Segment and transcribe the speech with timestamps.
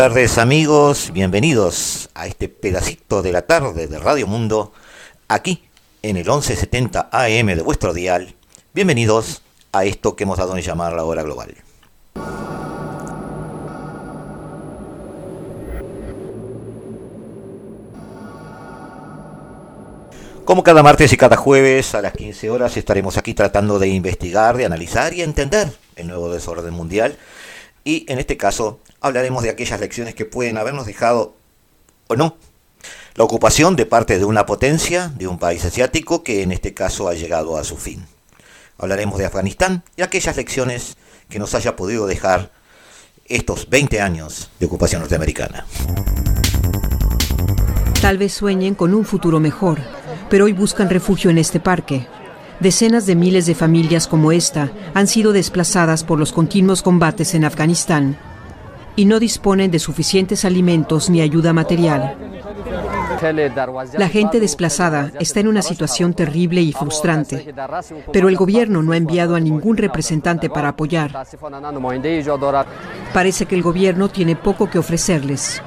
[0.00, 4.72] tardes amigos, bienvenidos a este pedacito de la tarde de Radio Mundo,
[5.28, 5.62] aquí
[6.00, 8.34] en el 1170 AM de vuestro dial.
[8.72, 9.42] Bienvenidos
[9.72, 11.54] a esto que hemos dado en llamar la hora global.
[20.46, 24.56] Como cada martes y cada jueves a las 15 horas estaremos aquí tratando de investigar,
[24.56, 27.18] de analizar y entender el nuevo desorden mundial
[27.84, 31.34] y en este caso hablaremos de aquellas lecciones que pueden habernos dejado
[32.08, 32.36] o no
[33.14, 37.08] la ocupación de parte de una potencia de un país asiático que en este caso
[37.08, 38.06] ha llegado a su fin.
[38.78, 40.96] Hablaremos de Afganistán y aquellas lecciones
[41.28, 42.50] que nos haya podido dejar
[43.26, 45.66] estos 20 años de ocupación norteamericana.
[48.00, 49.80] Tal vez sueñen con un futuro mejor,
[50.30, 52.06] pero hoy buscan refugio en este parque,
[52.60, 57.46] Decenas de miles de familias como esta han sido desplazadas por los continuos combates en
[57.46, 58.18] Afganistán
[59.00, 62.18] y no disponen de suficientes alimentos ni ayuda material.
[63.96, 67.54] La gente desplazada está en una situación terrible y frustrante,
[68.12, 71.12] pero el gobierno no ha enviado a ningún representante para apoyar.
[73.14, 75.62] Parece que el gobierno tiene poco que ofrecerles.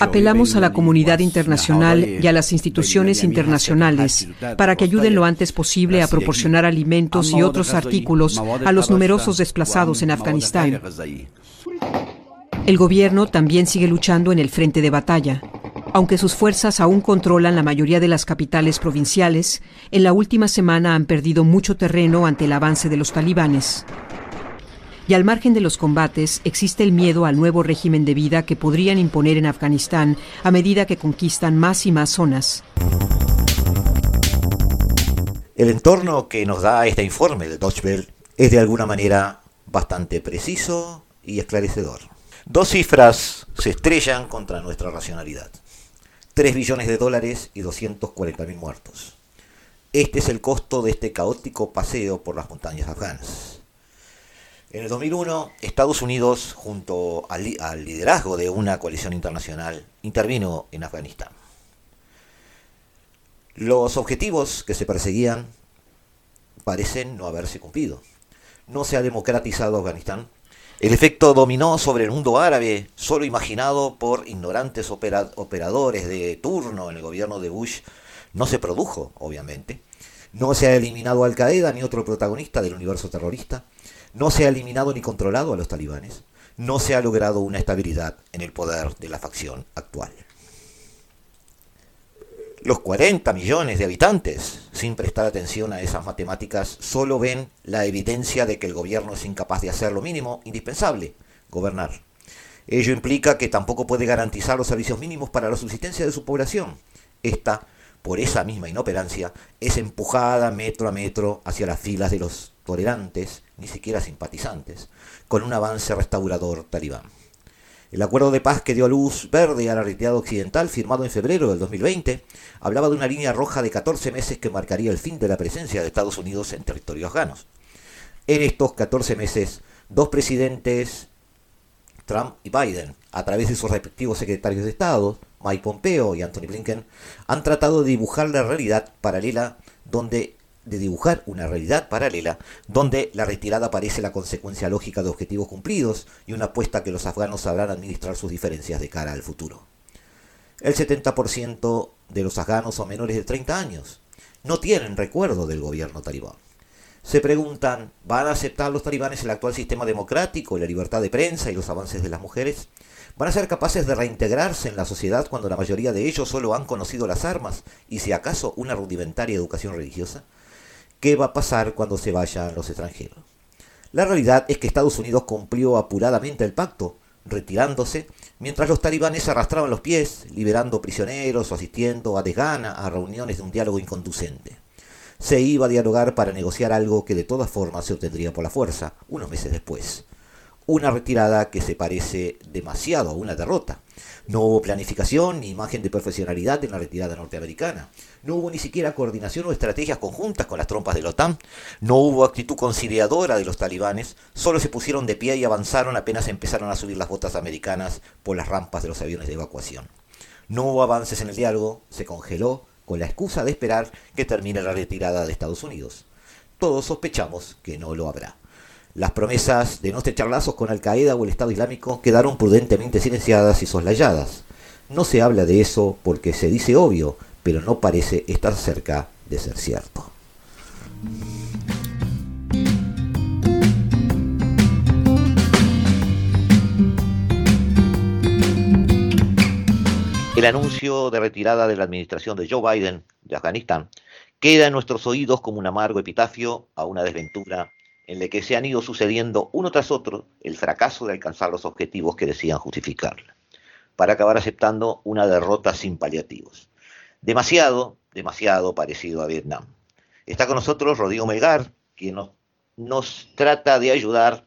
[0.00, 5.52] Apelamos a la comunidad internacional y a las instituciones internacionales para que ayuden lo antes
[5.52, 10.80] posible a proporcionar alimentos y otros artículos a los numerosos desplazados en Afganistán.
[12.66, 15.40] El gobierno también sigue luchando en el frente de batalla.
[15.92, 20.94] Aunque sus fuerzas aún controlan la mayoría de las capitales provinciales, en la última semana
[20.94, 23.86] han perdido mucho terreno ante el avance de los talibanes.
[25.08, 28.56] Y al margen de los combates, existe el miedo al nuevo régimen de vida que
[28.56, 32.64] podrían imponer en Afganistán a medida que conquistan más y más zonas.
[35.54, 41.04] El entorno que nos da este informe de Deutsche es de alguna manera bastante preciso
[41.22, 42.00] y esclarecedor.
[42.44, 45.50] Dos cifras se estrellan contra nuestra racionalidad.
[46.34, 49.16] 3 billones de dólares y 240 mil muertos.
[49.92, 53.55] Este es el costo de este caótico paseo por las montañas afganas.
[54.72, 57.44] En el 2001, Estados Unidos, junto al,
[57.84, 61.28] liderazgo de una coalición internacional, intervino en Afganistán.
[63.54, 65.46] Los objetivos que se perseguían
[66.64, 68.02] parecen no haberse cumplido.
[68.66, 70.28] No se ha democratizado Afganistán.
[70.80, 76.96] El efecto dominó sobre el mundo árabe, solo imaginado por ignorantes operadores de turno en
[76.96, 77.82] el gobierno de Bush,
[78.32, 79.80] no se produjo, obviamente.
[80.32, 83.64] No se ha eliminado Al Qaeda ni otro protagonista del universo terrorista.
[84.14, 86.24] No se ha eliminado ni controlado a los talibanes.
[86.56, 90.12] No se ha logrado una estabilidad en el poder de la facción actual.
[92.62, 98.44] Los 40 millones de habitantes, sin prestar atención a esas matemáticas, solo ven la evidencia
[98.44, 101.14] de que el gobierno es incapaz de hacer lo mínimo indispensable,
[101.50, 102.02] gobernar.
[102.66, 106.76] Ello implica que tampoco puede garantizar los servicios mínimos para la subsistencia de su población.
[107.22, 107.68] Esta,
[108.06, 113.42] por esa misma inoperancia, es empujada metro a metro hacia las filas de los tolerantes,
[113.56, 114.90] ni siquiera simpatizantes,
[115.26, 117.02] con un avance restaurador talibán.
[117.90, 121.58] El acuerdo de paz que dio luz verde a la occidental, firmado en febrero del
[121.58, 122.24] 2020,
[122.60, 125.80] hablaba de una línea roja de 14 meses que marcaría el fin de la presencia
[125.80, 127.48] de Estados Unidos en territorios afganos.
[128.28, 131.08] En estos 14 meses, dos presidentes,
[132.04, 136.48] Trump y Biden, a través de sus respectivos secretarios de Estado, Mike Pompeo y Anthony
[136.48, 136.84] Blinken,
[137.28, 143.24] han tratado de dibujar la realidad paralela donde de dibujar una realidad paralela donde la
[143.24, 147.70] retirada parece la consecuencia lógica de objetivos cumplidos y una apuesta que los afganos sabrán
[147.70, 149.64] administrar sus diferencias de cara al futuro.
[150.60, 154.00] El 70% de los afganos son menores de 30 años.
[154.42, 156.34] No tienen recuerdo del gobierno talibán.
[157.04, 161.52] Se preguntan, ¿van a aceptar los talibanes el actual sistema democrático, la libertad de prensa
[161.52, 162.68] y los avances de las mujeres?
[163.16, 166.54] ¿Van a ser capaces de reintegrarse en la sociedad cuando la mayoría de ellos solo
[166.54, 170.24] han conocido las armas y si acaso una rudimentaria educación religiosa?
[171.00, 173.18] qué va a pasar cuando se vayan los extranjeros.
[173.92, 178.06] La realidad es que Estados Unidos cumplió apuradamente el pacto, retirándose,
[178.38, 183.42] mientras los talibanes arrastraban los pies, liberando prisioneros o asistiendo a desgana a reuniones de
[183.42, 184.56] un diálogo inconducente.
[185.18, 188.50] Se iba a dialogar para negociar algo que de todas formas se obtendría por la
[188.50, 190.04] fuerza, unos meses después.
[190.66, 193.80] Una retirada que se parece demasiado a una derrota.
[194.26, 197.88] No hubo planificación ni imagen de profesionalidad en la retirada norteamericana.
[198.24, 201.38] No hubo ni siquiera coordinación o estrategias conjuntas con las trompas de la OTAN.
[201.80, 204.16] No hubo actitud conciliadora de los talibanes.
[204.34, 208.36] Solo se pusieron de pie y avanzaron apenas empezaron a subir las botas americanas por
[208.36, 209.86] las rampas de los aviones de evacuación.
[210.48, 211.82] No hubo avances en el diálogo.
[211.90, 216.06] Se congeló con la excusa de esperar que termine la retirada de Estados Unidos.
[216.58, 218.36] Todos sospechamos que no lo habrá.
[218.96, 223.62] Las promesas de no estrechar lazos con Al-Qaeda o el Estado Islámico quedaron prudentemente silenciadas
[223.62, 224.44] y soslayadas.
[224.88, 229.38] No se habla de eso porque se dice obvio, pero no parece estar cerca de
[229.38, 230.10] ser cierto.
[240.36, 243.90] El anuncio de retirada de la administración de Joe Biden de Afganistán
[244.40, 247.70] queda en nuestros oídos como un amargo epitafio a una desventura
[248.06, 251.64] en la que se han ido sucediendo uno tras otro el fracaso de alcanzar los
[251.64, 253.36] objetivos que decían justificarla,
[253.96, 256.70] para acabar aceptando una derrota sin paliativos.
[257.20, 259.66] Demasiado, demasiado parecido a Vietnam.
[260.26, 262.30] Está con nosotros Rodrigo Melgar, quien nos,
[262.76, 264.44] nos trata de ayudar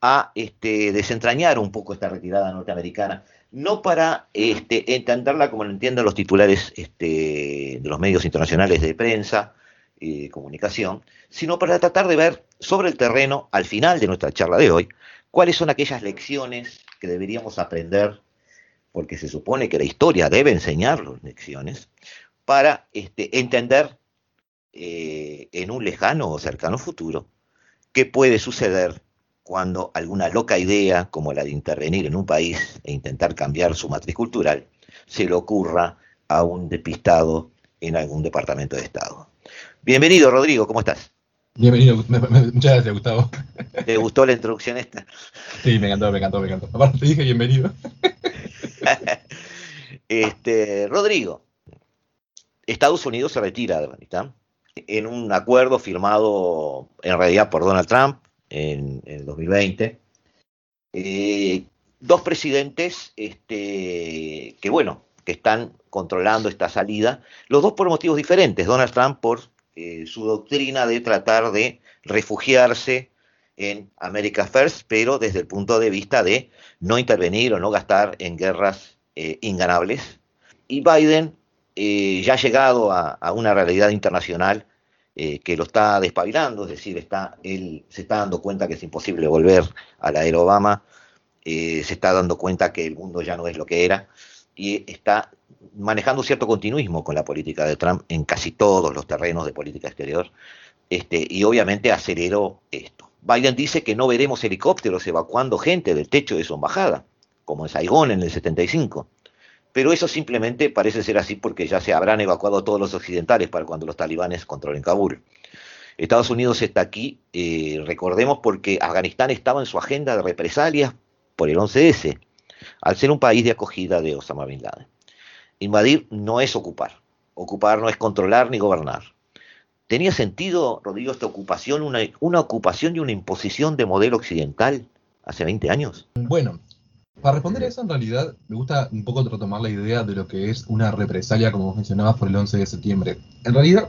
[0.00, 6.04] a este, desentrañar un poco esta retirada norteamericana, no para este, entenderla como lo entienden
[6.04, 9.54] los titulares este, de los medios internacionales de prensa,
[10.00, 14.56] y comunicación, sino para tratar de ver sobre el terreno, al final de nuestra charla
[14.56, 14.88] de hoy,
[15.30, 18.20] cuáles son aquellas lecciones que deberíamos aprender,
[18.92, 21.88] porque se supone que la historia debe enseñarnos lecciones,
[22.44, 23.98] para este, entender
[24.72, 27.26] eh, en un lejano o cercano futuro
[27.92, 29.02] qué puede suceder
[29.42, 33.88] cuando alguna loca idea, como la de intervenir en un país e intentar cambiar su
[33.88, 34.66] matriz cultural,
[35.06, 35.96] se le ocurra
[36.28, 37.50] a un despistado
[37.80, 39.30] en algún departamento de Estado.
[39.82, 41.17] Bienvenido, Rodrigo, ¿cómo estás?
[41.60, 43.28] Bienvenido, muchas gracias, Gustavo.
[43.84, 45.04] ¿Te gustó la introducción esta?
[45.64, 46.68] Sí, me encantó, me encantó, me encantó.
[46.72, 47.72] Aparte te dije bienvenido.
[50.08, 51.42] este, Rodrigo,
[52.64, 54.34] Estados Unidos se retira de Afganistán
[54.76, 58.18] en un acuerdo firmado en realidad por Donald Trump
[58.50, 59.98] en, el 2020.
[60.92, 61.64] Eh,
[61.98, 68.64] dos presidentes este, que, bueno, que están controlando esta salida, los dos por motivos diferentes.
[68.64, 69.40] Donald Trump por
[69.80, 73.12] eh, su doctrina de tratar de refugiarse
[73.56, 78.16] en America First, pero desde el punto de vista de no intervenir o no gastar
[78.18, 80.18] en guerras eh, inganables.
[80.66, 81.36] Y Biden,
[81.76, 84.66] eh, ya ha llegado a, una realidad internacional
[85.14, 89.26] que lo está despabilando, es decir, está, él se está dando cuenta que es imposible
[89.26, 89.64] volver
[89.98, 90.84] a la era Obama,
[91.44, 94.08] se está dando cuenta que el mundo ya no es lo que era
[94.54, 95.32] y está
[95.76, 99.88] manejando cierto continuismo con la política de Trump en casi todos los terrenos de política
[99.88, 100.30] exterior,
[100.90, 103.10] este, y obviamente aceleró esto.
[103.20, 107.04] Biden dice que no veremos helicópteros evacuando gente del techo de su embajada,
[107.44, 109.08] como en Saigón en el 75.
[109.72, 113.64] Pero eso simplemente parece ser así porque ya se habrán evacuado todos los occidentales para
[113.64, 115.22] cuando los talibanes controlen Kabul.
[115.98, 120.94] Estados Unidos está aquí, eh, recordemos, porque Afganistán estaba en su agenda de represalias
[121.34, 122.18] por el 11S,
[122.80, 124.86] al ser un país de acogida de Osama Bin Laden.
[125.58, 126.92] Invadir no es ocupar.
[127.34, 129.02] Ocupar no es controlar ni gobernar.
[129.86, 134.86] ¿Tenía sentido, Rodrigo, esta ocupación, una, una ocupación y una imposición de modelo occidental
[135.24, 136.08] hace 20 años?
[136.14, 136.60] Bueno,
[137.22, 140.28] para responder a eso, en realidad, me gusta un poco retomar la idea de lo
[140.28, 143.18] que es una represalia, como mencionabas, por el 11 de septiembre.
[143.44, 143.88] En realidad,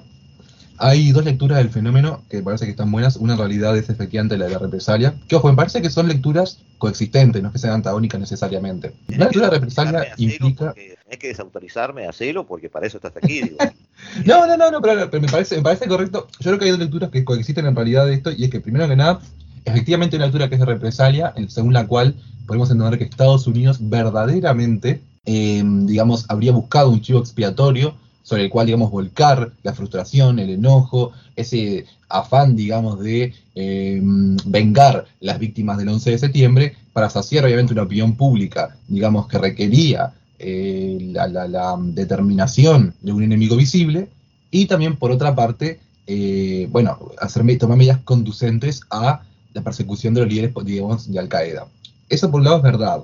[0.80, 3.18] hay dos lecturas del fenómeno que parece que están buenas.
[3.18, 5.14] Una en realidad es efectivamente la de la represalia.
[5.28, 8.94] Que ojo, me parece que son lecturas coexistentes, no es que sean antagónicas necesariamente.
[9.10, 10.74] La lectura de represalia implica.
[11.12, 13.42] Hay que desautorizarme a hacerlo porque para eso estás aquí.
[14.26, 16.28] no, no, no, no pero, me, parece, me parece correcto.
[16.40, 18.62] Yo creo que hay dos lecturas que coexisten en realidad de esto, y es que
[18.62, 19.20] primero que nada,
[19.66, 22.16] efectivamente hay una lectura que es de represalia, según la cual
[22.48, 27.96] podemos entender que Estados Unidos verdaderamente, eh, digamos, habría buscado un chivo expiatorio
[28.30, 34.00] sobre el cual, digamos, volcar la frustración, el enojo, ese afán, digamos, de eh,
[34.46, 39.40] vengar las víctimas del 11 de septiembre para saciar, obviamente, una opinión pública, digamos, que
[39.40, 44.10] requería eh, la, determinación de un enemigo visible,
[44.52, 50.22] y también, por otra parte, eh, bueno, hacer, tomar medidas conducentes a la persecución de
[50.22, 51.66] los líderes, digamos, de Al-Qaeda.
[52.10, 53.04] Eso por un lado es verdad.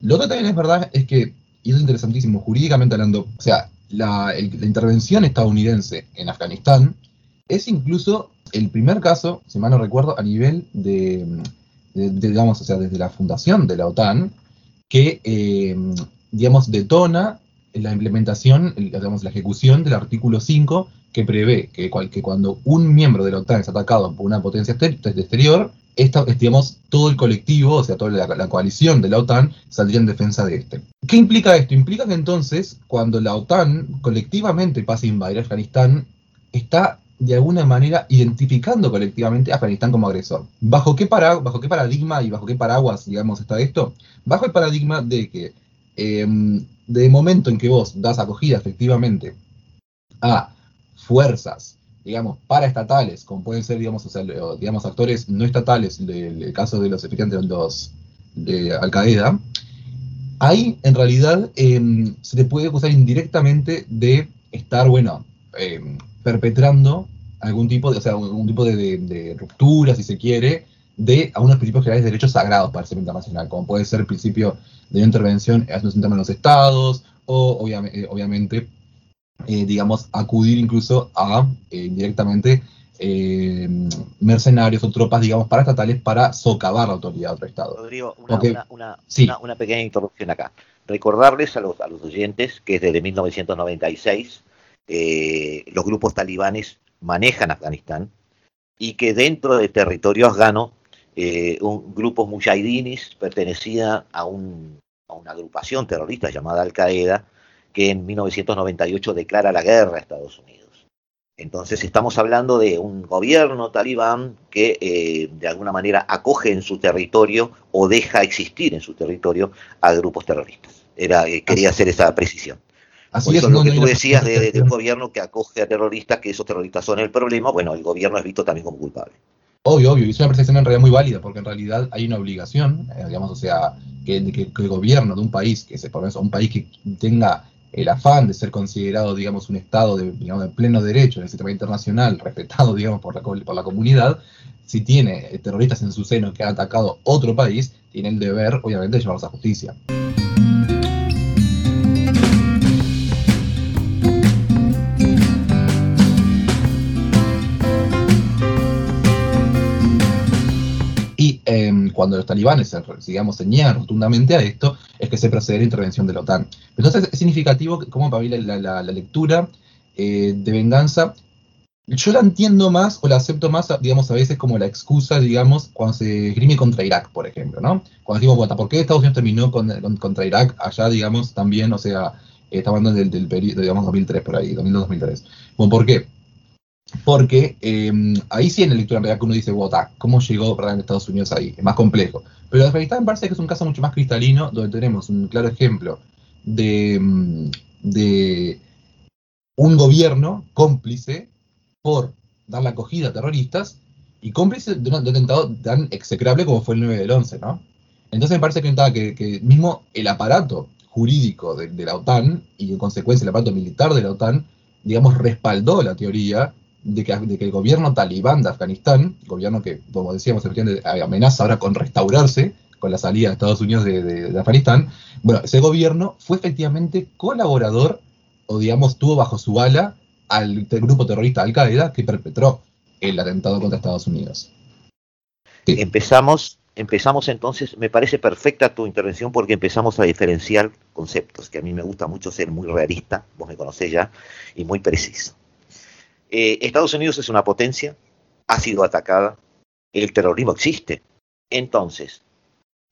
[0.00, 1.32] Lo otro también es verdad es que,
[1.62, 6.94] y es interesantísimo, jurídicamente hablando, o sea, la, intervención estadounidense en Afganistán
[7.48, 11.26] es incluso el primer caso, si mal no recuerdo, a nivel de,
[11.94, 14.32] digamos, o sea, desde la fundación de la OTAN,
[14.88, 15.76] que, eh,
[16.30, 17.40] digamos, detona
[17.72, 21.88] la implementación, digamos, la ejecución del artículo 5, que prevé que,
[22.20, 26.26] cuando un miembro de la OTAN es atacado por una potencia exterior, esta,
[26.90, 30.56] todo el colectivo, o sea, toda la, coalición de la OTAN saldría en defensa de
[30.56, 30.82] este.
[31.08, 31.72] ¿Qué implica esto?
[31.72, 36.04] Implica que entonces, cuando la OTAN colectivamente pasa a invadir Afganistán,
[36.52, 40.44] está de alguna manera identificando colectivamente a Afganistán como agresor.
[40.60, 43.94] ¿Bajo qué, para, ¿Bajo qué paradigma y bajo qué paraguas, digamos, está esto?
[44.26, 45.54] Bajo el paradigma de que
[45.96, 49.34] em, de momento en que vos das acogida efectivamente
[50.20, 50.50] a
[51.06, 54.06] fuerzas, digamos, paraestatales, como pueden ser, digamos,
[54.58, 57.92] digamos actores no estatales, el caso de los efectivamente los
[58.34, 59.38] de Al Qaeda,
[60.40, 65.24] ahí en realidad em, se te puede acusar indirectamente de estar, bueno,
[65.58, 67.08] em, perpetrando
[67.40, 71.84] algún tipo de, o sea, algún tipo de, ruptura, si se quiere, de algunos principios
[71.84, 74.56] generales de derechos sagrados para el sistema internacional, como puede ser el principio
[74.90, 78.68] de intervención en los estados, o obviamente, obviamente
[79.44, 82.62] eh, digamos, acudir incluso a eh, directamente
[82.98, 83.68] eh,
[84.20, 87.76] mercenarios o tropas, digamos, paraestatales para socavar la autoridad de otro Estado.
[87.76, 90.52] Rodrigo, una, pequeña interrupción acá.
[90.86, 94.42] Recordarles a los, a los oyentes que desde 1996
[94.88, 98.10] los grupos talibanes manejan Afganistán
[98.78, 100.72] y que dentro del territorio afgano
[101.60, 104.78] un grupo mujahidines pertenecía a, un,
[105.08, 107.24] a una agrupación terrorista llamada Al-Qaeda
[107.76, 110.86] que en 1998 declara la guerra a Estados Unidos.
[111.36, 116.78] Entonces estamos hablando de un gobierno talibán que eh, de alguna manera acoge en su
[116.78, 119.52] territorio o deja existir en su territorio
[119.82, 120.86] a grupos terroristas.
[120.96, 122.58] Era, eh, quería hacer esa precisión.
[123.12, 126.46] Así es, lo que tú decías de, un gobierno que acoge a terroristas, que esos
[126.46, 129.12] terroristas son el problema, bueno, el gobierno es visto también como culpable.
[129.64, 132.16] Obvio, obvio, y es una percepción en realidad muy válida, porque en realidad hay una
[132.16, 133.74] obligación, eh, digamos, o sea,
[134.06, 136.66] que, el gobierno de un país, que se por un país que
[136.98, 140.12] tenga el afán de ser considerado, digamos, un Estado de,
[140.54, 144.18] pleno derecho en el sistema internacional, respetado, digamos, por la, por la comunidad,
[144.64, 148.96] si tiene terroristas en su seno que han atacado otro país, tiene el deber, obviamente,
[148.96, 149.74] de llevarlos a justicia.
[161.96, 162.72] cuando los talibanes,
[163.74, 164.76] rotundamente a esto,
[165.08, 166.46] que se procede a la intervención de la OTAN.
[166.76, 169.48] Entonces es significativo como para mí la, lectura
[169.96, 171.14] eh, de venganza,
[171.88, 175.70] yo la entiendo más o la acepto más, digamos, a veces como la excusa, digamos,
[175.72, 177.82] cuando se esgrime contra Irak, por ejemplo, ¿no?
[178.02, 182.14] Cuando decimos, bueno, ¿por qué Estados Unidos terminó contra Irak allá, digamos, también, o sea,
[182.50, 185.22] estamos hablando del periodo, digamos, 2003 por ahí, 2002-2003?
[185.56, 186.08] Bueno, ¿por qué?
[187.04, 190.56] Porque em, ahí sí en la lectura en realidad que uno dice, Bogotá, ¿cómo llegó
[190.56, 191.54] para Estados Unidos ahí?
[191.56, 192.22] Es más complejo.
[192.50, 195.48] Pero Afganistán me parece que es un caso mucho más cristalino, donde tenemos un claro
[195.48, 195.98] ejemplo
[196.44, 197.50] de, em,
[197.82, 198.60] de
[199.56, 201.28] un gobierno cómplice
[201.82, 202.12] por
[202.46, 203.78] dar la acogida a terroristas
[204.20, 207.60] y cómplice de un, atentado tan execrable como fue el 9 del 11, ¿no?
[208.10, 213.24] Entonces me parece que, que, mismo el aparato jurídico de, la OTAN y en consecuencia
[213.24, 214.46] el aparato militar de la OTAN,
[214.84, 216.54] digamos, respaldó la teoría
[216.86, 220.44] de que, el gobierno talibán de Afganistán, gobierno que, como decíamos,
[221.02, 224.90] amenaza ahora con restaurarse con la salida de Estados Unidos de, Afganistán,
[225.22, 228.00] bueno, ese gobierno fue efectivamente colaborador,
[228.46, 229.96] o digamos, tuvo bajo su ala
[230.28, 232.60] al grupo terrorista Al-Qaeda que perpetró
[233.00, 234.52] el atentado contra Estados Unidos.
[235.66, 241.62] Empezamos, empezamos entonces, me parece perfecta tu intervención porque empezamos a diferenciar conceptos, que a
[241.62, 244.12] mí me gusta mucho ser muy realista, vos me conocés ya,
[244.54, 245.34] y muy preciso.
[246.30, 247.96] Eh, Estados Unidos es una potencia,
[248.46, 249.36] ha sido atacada,
[249.92, 251.02] el terrorismo existe.
[251.50, 252.22] Entonces,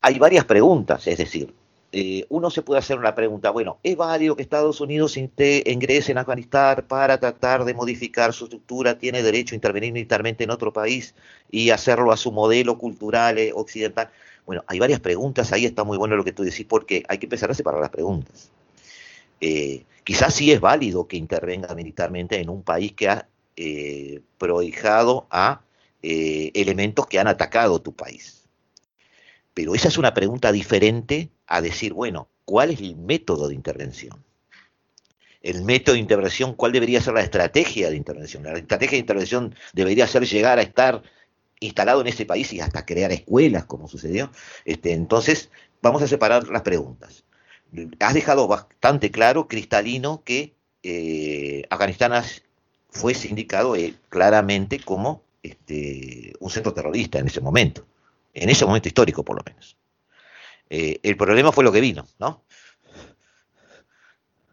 [0.00, 1.54] hay varias preguntas, es decir,
[1.96, 6.18] eh, uno se puede hacer una pregunta, bueno, ¿es válido que Estados Unidos ingrese en
[6.18, 8.98] Afganistán para tratar de modificar su estructura?
[8.98, 11.14] ¿Tiene derecho a intervenir militarmente en otro país
[11.52, 14.10] y hacerlo a su modelo cultural eh, occidental?
[14.44, 17.26] Bueno, hay varias preguntas, ahí está muy bueno lo que tú decís, porque hay que
[17.26, 18.50] empezar a separar las preguntas.
[20.04, 25.62] Quizás sí es válido que intervenga militarmente en un país que ha eh, prohijado a
[26.02, 28.48] eh, elementos que han atacado tu país.
[29.54, 34.24] Pero esa es una pregunta diferente a decir, bueno, ¿cuál es el método de intervención?
[35.40, 38.42] El método de intervención, ¿cuál debería ser la estrategia de intervención?
[38.42, 41.02] La estrategia de intervención debería ser llegar a estar
[41.60, 44.30] instalado en ese país y hasta crear escuelas, como sucedió.
[44.64, 47.23] Este, entonces, vamos a separar las preguntas.
[48.00, 52.12] Has dejado bastante claro, cristalino, que eh, Afganistán
[52.90, 57.84] fue sindicado eh, claramente como este, un centro terrorista en ese momento,
[58.32, 59.76] en ese momento histórico por lo menos.
[60.70, 62.44] Eh, el problema fue lo que vino, ¿no?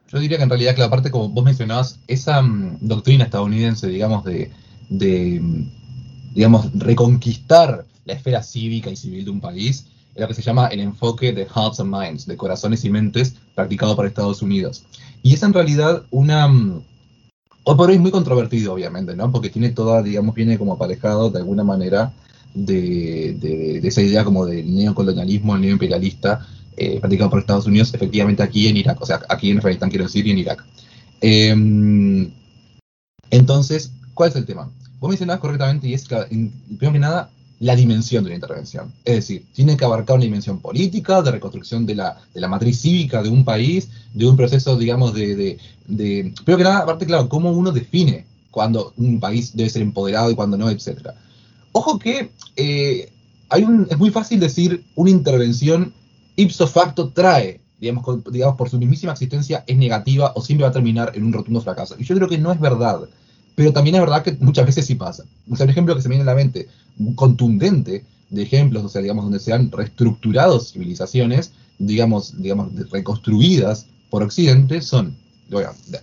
[0.08, 4.26] Yo diría que en realidad, que aparte como vos mencionabas, esa mm, doctrina estadounidense, digamos,
[4.26, 4.52] de,
[4.90, 10.34] de, mm, digamos, reconquistar la esfera cívica y civil de un país, es lo que
[10.34, 14.42] se llama el enfoque de hearts and minds, de corazones y mentes, practicado por Estados
[14.42, 14.86] Unidos.
[15.24, 16.48] Y es en realidad una...
[16.48, 16.84] Mm,
[17.64, 19.32] hoy por hoy muy controvertido, obviamente, ¿no?
[19.32, 22.14] Porque tiene toda, digamos, viene como aparejado de alguna manera
[22.54, 28.44] de, de, esa idea como del neocolonialismo, el neoimperialista, eh, practicado por Estados Unidos, efectivamente
[28.44, 30.66] aquí en Irak, o sea, aquí en Afganistán quiero decir, y en Irak.
[31.22, 32.32] Em,
[33.30, 34.72] entonces, ¿cuál es el tema?
[35.00, 37.30] Vos mencionabas correctamente, y es que, primero que nada,
[37.62, 38.92] la dimensión de la intervención.
[39.06, 42.82] Es decir, tiene que abarcar una dimensión política, de reconstrucción de la, de la matriz
[42.82, 47.30] cívica de un país, de un proceso, digamos, de, de, Primero que nada, aparte, claro,
[47.30, 51.14] cómo uno define cuando un país debe ser empoderado y cuando no, etcétera.
[51.72, 53.12] Ojo que eh,
[53.90, 55.94] es muy fácil decir una intervención
[56.36, 60.74] ipso facto trae, digamos, digamos, por su mismísima existencia, es negativa o siempre va a
[60.74, 61.96] terminar en un rotundo fracaso.
[62.00, 63.02] Y yo creo que no es verdad.
[63.56, 65.24] Pero también es verdad que muchas veces sí pasa.
[65.50, 66.68] O sea, un ejemplo que se me viene a la mente,
[67.16, 74.24] contundente de ejemplos, o sea, digamos, donde se han reestructurado civilizaciones, digamos, digamos, reconstruidas por
[74.24, 75.16] Occidente, son,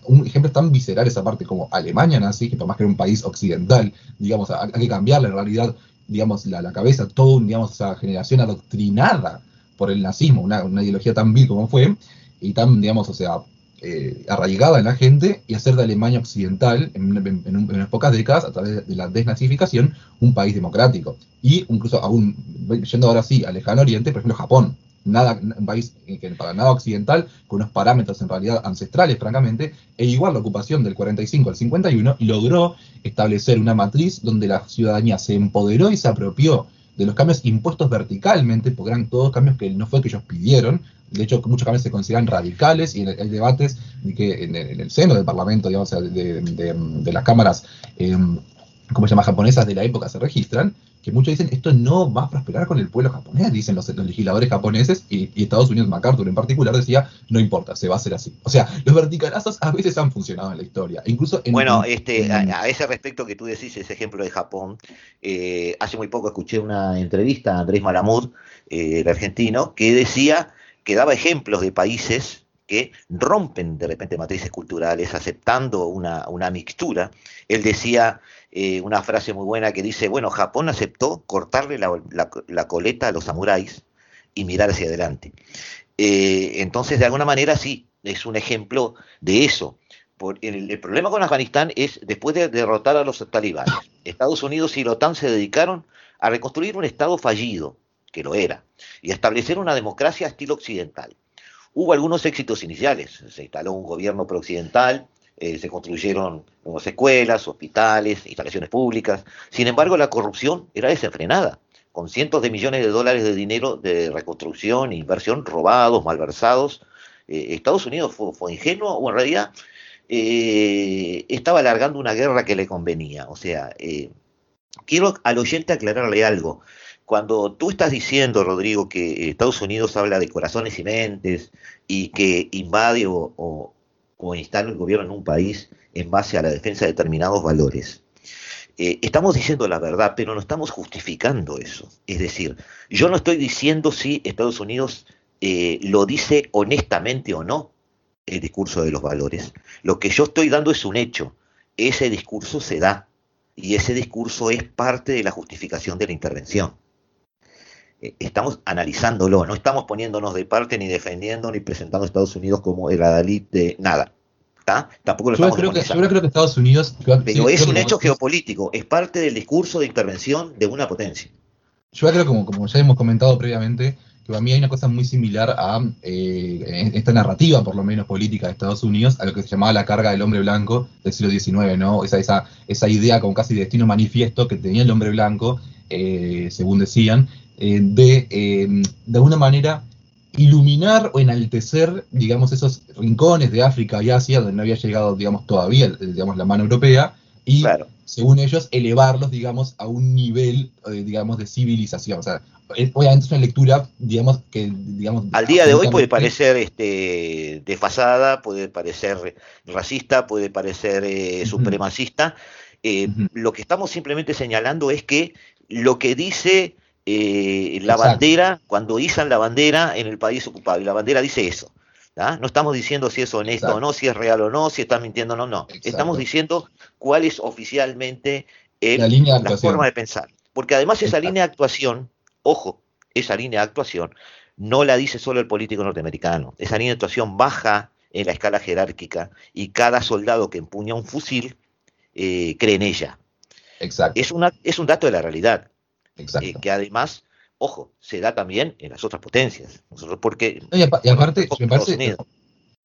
[0.04, 2.96] un ejemplo tan visceral esa parte como Alemania nazi, que por más que era un
[2.96, 5.74] país occidental, digamos, hay que cambiarle en realidad,
[6.06, 9.40] digamos, la, la cabeza, toda, digamos, esa generación adoctrinada
[9.78, 11.96] por el nazismo, una, ideología tan vil como fue,
[12.40, 13.38] y tan, digamos, o sea,
[13.80, 17.16] eh, arraigada en la gente, y hacer de Alemania occidental, en,
[17.70, 21.16] unas pocas décadas, a través de la desnazificación, un país democrático.
[21.42, 22.36] Y incluso aún,
[22.90, 26.70] yendo ahora sí al lejano oriente, por ejemplo, Japón, nada, un país que para nada
[26.70, 31.56] occidental, con unos parámetros en realidad ancestrales, francamente, e igual la ocupación del 45 al
[31.56, 36.66] 51 logró establecer una matriz donde la ciudadanía se empoderó y se apropió
[36.98, 40.82] de los cambios impuestos verticalmente, porque eran todos cambios que no fue que ellos pidieron,
[41.12, 45.14] de hecho muchos cambios se consideran radicales y hay debates de que en el, seno
[45.14, 47.64] del Parlamento, digamos, de, las cámaras,
[47.96, 48.18] eh,
[48.92, 52.24] ¿cómo se llama?, japonesas de la época se registran, que muchos dicen esto no va
[52.24, 56.34] a prosperar con el pueblo japonés, dicen los, legisladores japoneses, y, Estados Unidos, MacArthur en
[56.34, 58.34] particular, decía, no importa, se va a hacer así.
[58.42, 61.52] O sea, los verticalazos a veces han funcionado en la historia, incluso en...
[61.52, 64.78] Bueno, este, a, ese respecto que tú decís, ese ejemplo de Japón,
[65.22, 68.30] eh, hace muy poco escuché una entrevista a Andrés Malamud,
[68.68, 70.52] eh, el argentino, que decía
[70.84, 77.10] que daba ejemplos de países que rompen de repente matrices culturales aceptando una, una mixtura.
[77.48, 83.08] Él decía eh, una frase muy buena que dice, bueno, Japón aceptó cortarle la, coleta
[83.08, 83.84] a los samuráis
[84.34, 85.32] y mirar hacia adelante.
[85.98, 89.78] Eh, entonces, de alguna manera, sí, es un ejemplo de eso.
[90.16, 94.84] Por, el, problema con Afganistán es, después de derrotar a los talibanes, Estados Unidos y
[94.84, 95.86] la OTAN se dedicaron
[96.18, 97.76] a reconstruir un Estado fallido,
[98.10, 98.64] que lo era,
[99.02, 101.14] y a establecer una democracia estilo occidental.
[101.74, 105.06] Hubo algunos éxitos iniciales, se instaló un gobierno prooccidental,
[105.40, 109.24] eh, se construyeron nuevas escuelas, hospitales, instalaciones públicas.
[109.50, 111.60] Sin embargo, la corrupción era desenfrenada,
[111.92, 116.82] con cientos de millones de dólares de dinero de reconstrucción e inversión robados, malversados.
[117.28, 119.52] Eh, Estados Unidos fue, ingenuo o en realidad
[120.08, 123.28] eh, estaba alargando una guerra que le convenía.
[123.28, 123.70] O sea,
[124.86, 126.62] quiero al oyente aclararle algo.
[127.04, 131.52] Cuando tú estás diciendo, Rodrigo, que Estados Unidos habla de corazones y mentes
[131.86, 133.74] y que invade o, o
[134.34, 138.02] instala el gobierno en un país en base a la defensa de determinados valores.
[138.76, 141.88] Eh, estamos diciendo la verdad, pero no estamos justificando eso.
[142.06, 142.56] Es decir,
[142.88, 145.06] yo no estoy diciendo si Estados Unidos
[145.40, 147.72] eh, lo dice honestamente o no,
[148.26, 149.52] el discurso de los valores.
[149.82, 151.34] Lo que yo estoy dando es un hecho.
[151.76, 153.08] Ese discurso se da
[153.56, 156.74] y ese discurso es parte de la justificación de la intervención.
[158.00, 162.60] Eh, estamos analizándolo, no estamos poniéndonos de parte ni defendiendo ni presentando a Estados Unidos
[162.60, 164.12] como el adalid de nada.
[165.02, 166.94] Tampoco lo yo creo, que, yo creo que Estados Unidos.
[167.24, 171.30] Pero es un hecho geopolítico, es parte del discurso de intervención de una potencia.
[171.92, 175.04] Yo creo, como, como ya hemos comentado previamente, que para mí hay una cosa muy
[175.04, 179.42] similar a eh, esta narrativa, por lo menos política de Estados Unidos, a lo que
[179.42, 182.04] se llamaba la carga del hombre blanco del siglo XIX, ¿no?
[182.04, 186.48] Esa, esa, esa idea como casi de destino manifiesto que tenía el hombre blanco, eh,
[186.50, 187.28] según decían,
[187.60, 188.68] eh, de, eh,
[189.06, 189.82] de alguna manera,
[190.36, 195.44] iluminar o enaltecer, digamos, esos rincones de África y Asia donde no había llegado, digamos,
[195.44, 197.64] todavía, digamos, la mano europea, y,
[198.04, 202.20] según ellos, elevarlos, digamos, a un nivel, eh, digamos, de civilización.
[202.20, 202.42] O sea,
[202.92, 205.24] obviamente es una lectura, digamos, que, digamos...
[205.32, 209.34] Al día de hoy puede parecer este, desfasada, puede parecer
[209.66, 212.36] racista, puede parecer supremacista.
[213.32, 215.34] Lo que estamos simplemente señalando es que
[215.68, 216.76] lo que dice
[217.10, 221.46] eh, la bandera, cuando izan la bandera en el país ocupado, y la bandera dice
[221.46, 221.72] eso.
[222.16, 224.98] No estamos diciendo si es honesto o no, si es real o no, si está
[224.98, 225.68] mintiendo o no, no.
[225.84, 226.68] Estamos diciendo
[226.98, 228.46] cuál es oficialmente
[228.80, 230.28] la, forma de pensar.
[230.52, 232.10] Porque además esa línea de actuación,
[232.42, 232.82] ojo,
[233.14, 234.14] esa línea de actuación
[234.56, 236.54] no la dice solo el político norteamericano.
[236.58, 241.04] Esa línea de actuación baja en la escala jerárquica y cada soldado que empuña un
[241.04, 241.56] fusil
[242.14, 243.18] eh, cree en ella.
[243.78, 244.20] Exacto.
[244.20, 245.70] Es, una, es un dato de la realidad.
[246.18, 246.46] Exacto.
[246.46, 247.24] Eh, que además,
[247.58, 249.82] ojo, se da también en las otras potencias.
[249.90, 250.62] Nosotros porque...
[250.72, 252.16] y, aparte, me parece...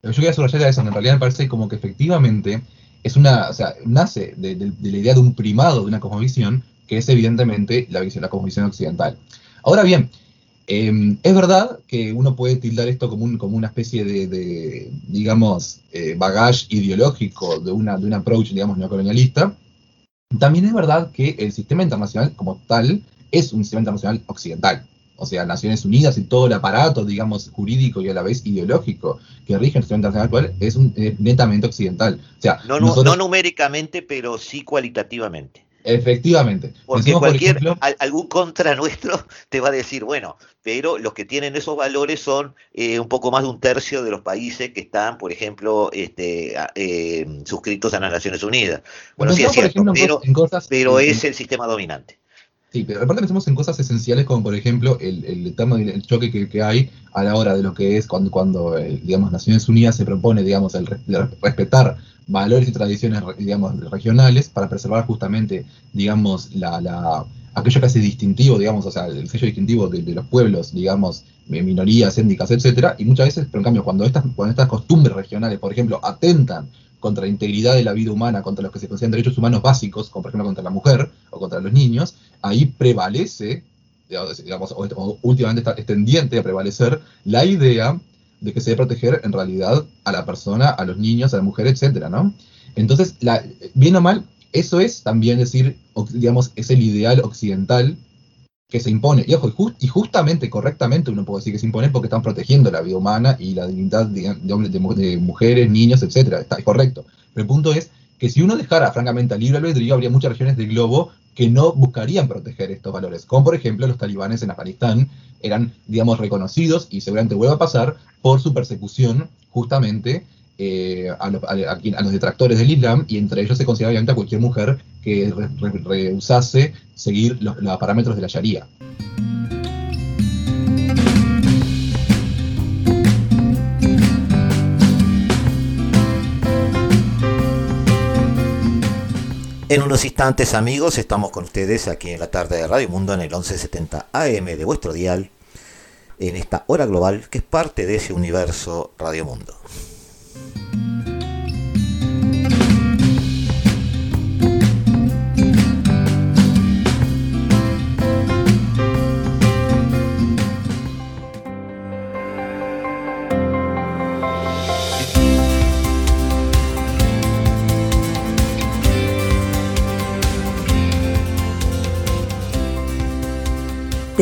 [0.04, 2.62] Yo quería subrayar eso, en realidad me parece como que efectivamente
[3.04, 6.98] es una, o sea, nace de, la idea de un primado de una cosmovisión que
[6.98, 9.18] es evidentemente la, visión, la cosmovisión occidental.
[9.64, 10.10] Ahora bien,
[10.66, 15.82] Em, es verdad que uno puede tildar esto como, un, como una especie de, digamos,
[15.92, 19.58] eh, bagage ideológico de, una, de un approach, digamos, neocolonialista.
[20.40, 24.88] También es verdad que el sistema internacional como tal es un sistema internacional occidental.
[25.16, 29.20] O sea, Naciones Unidas y todo el aparato, digamos, jurídico y a la vez ideológico
[29.46, 32.20] que rige el sistema internacional actual es un, eh, netamente occidental.
[32.38, 35.66] O sea, no, no numéricamente, pero sí cualitativamente.
[35.84, 36.74] Efectivamente.
[36.86, 37.60] Porque cualquier,
[38.00, 42.56] algún contra nuestro te va a decir, bueno, pero los que tienen esos valores son
[42.74, 46.56] eh, un poco más de un tercio de los países que están, por ejemplo, este,
[46.76, 48.82] eh, suscritos a las Naciones Unidas.
[49.18, 49.84] Bueno, sí es cierto,
[50.70, 52.20] pero, es el sistema dominante.
[52.74, 56.90] Sí, pero aparte pensamos en cosas esenciales como por ejemplo el, el, choque que, hay
[57.14, 60.42] a la hora de lo que es cuando, cuando eh, digamos, Naciones Unidas se propone,
[60.42, 60.88] digamos, el
[61.40, 68.00] respetar valores y tradiciones, digamos, regionales para preservar justamente, digamos, la, la, aquello que hace
[68.00, 73.06] distintivo, digamos, o sea, el sello distintivo de, los pueblos, digamos, minorías étnicas, etcétera, y
[73.06, 76.68] muchas veces, pero en cambio, cuando estas, cuando estas costumbres regionales, por ejemplo, atentan
[77.04, 80.10] contra la integridad de la vida humana, contra los que se consideran derechos humanos básicos,
[80.10, 83.62] como por ejemplo contra la mujer o contra los niños, ahí prevalece,
[84.08, 88.00] digamos, o, últimamente está extendiente a prevalecer la idea
[88.40, 91.44] de que se debe proteger en realidad a la persona, a los niños, a la
[91.44, 92.34] mujer, etcétera, ¿no?
[92.78, 95.78] Entonces, la, bien o mal, eso es también decir,
[96.14, 97.98] digamos, es el ideal occidental
[98.74, 99.24] que se impone.
[99.28, 102.82] Y ojo, y, justamente, correctamente uno puede decir que se impone porque están protegiendo la
[102.82, 106.42] vida humana y la dignidad de, de mujeres, niños, etcétera.
[106.42, 107.06] Está correcto.
[107.36, 110.58] Pero el punto es que si uno dejara francamente a libre albedrío, habría muchas regiones
[110.58, 115.08] del globo que no buscarían proteger estos valores, como por ejemplo los talibanes en Afganistán
[115.44, 120.26] eran, digamos, reconocidos y seguramente vuelva a pasar por su persecución justamente
[120.58, 124.78] eh, a, los, detractores del Islam y entre ellos se considera obviamente a cualquier mujer
[125.04, 125.34] que
[125.84, 128.68] rehusase seguir los, los parámetros de la Sharia.
[139.74, 143.22] En unos instantes, amigos, estamos con ustedes aquí en la tarde de Radio Mundo en
[143.22, 145.32] el 1170 AM de vuestro dial,
[146.20, 149.56] en esta hora global que es parte de ese universo Radio Mundo.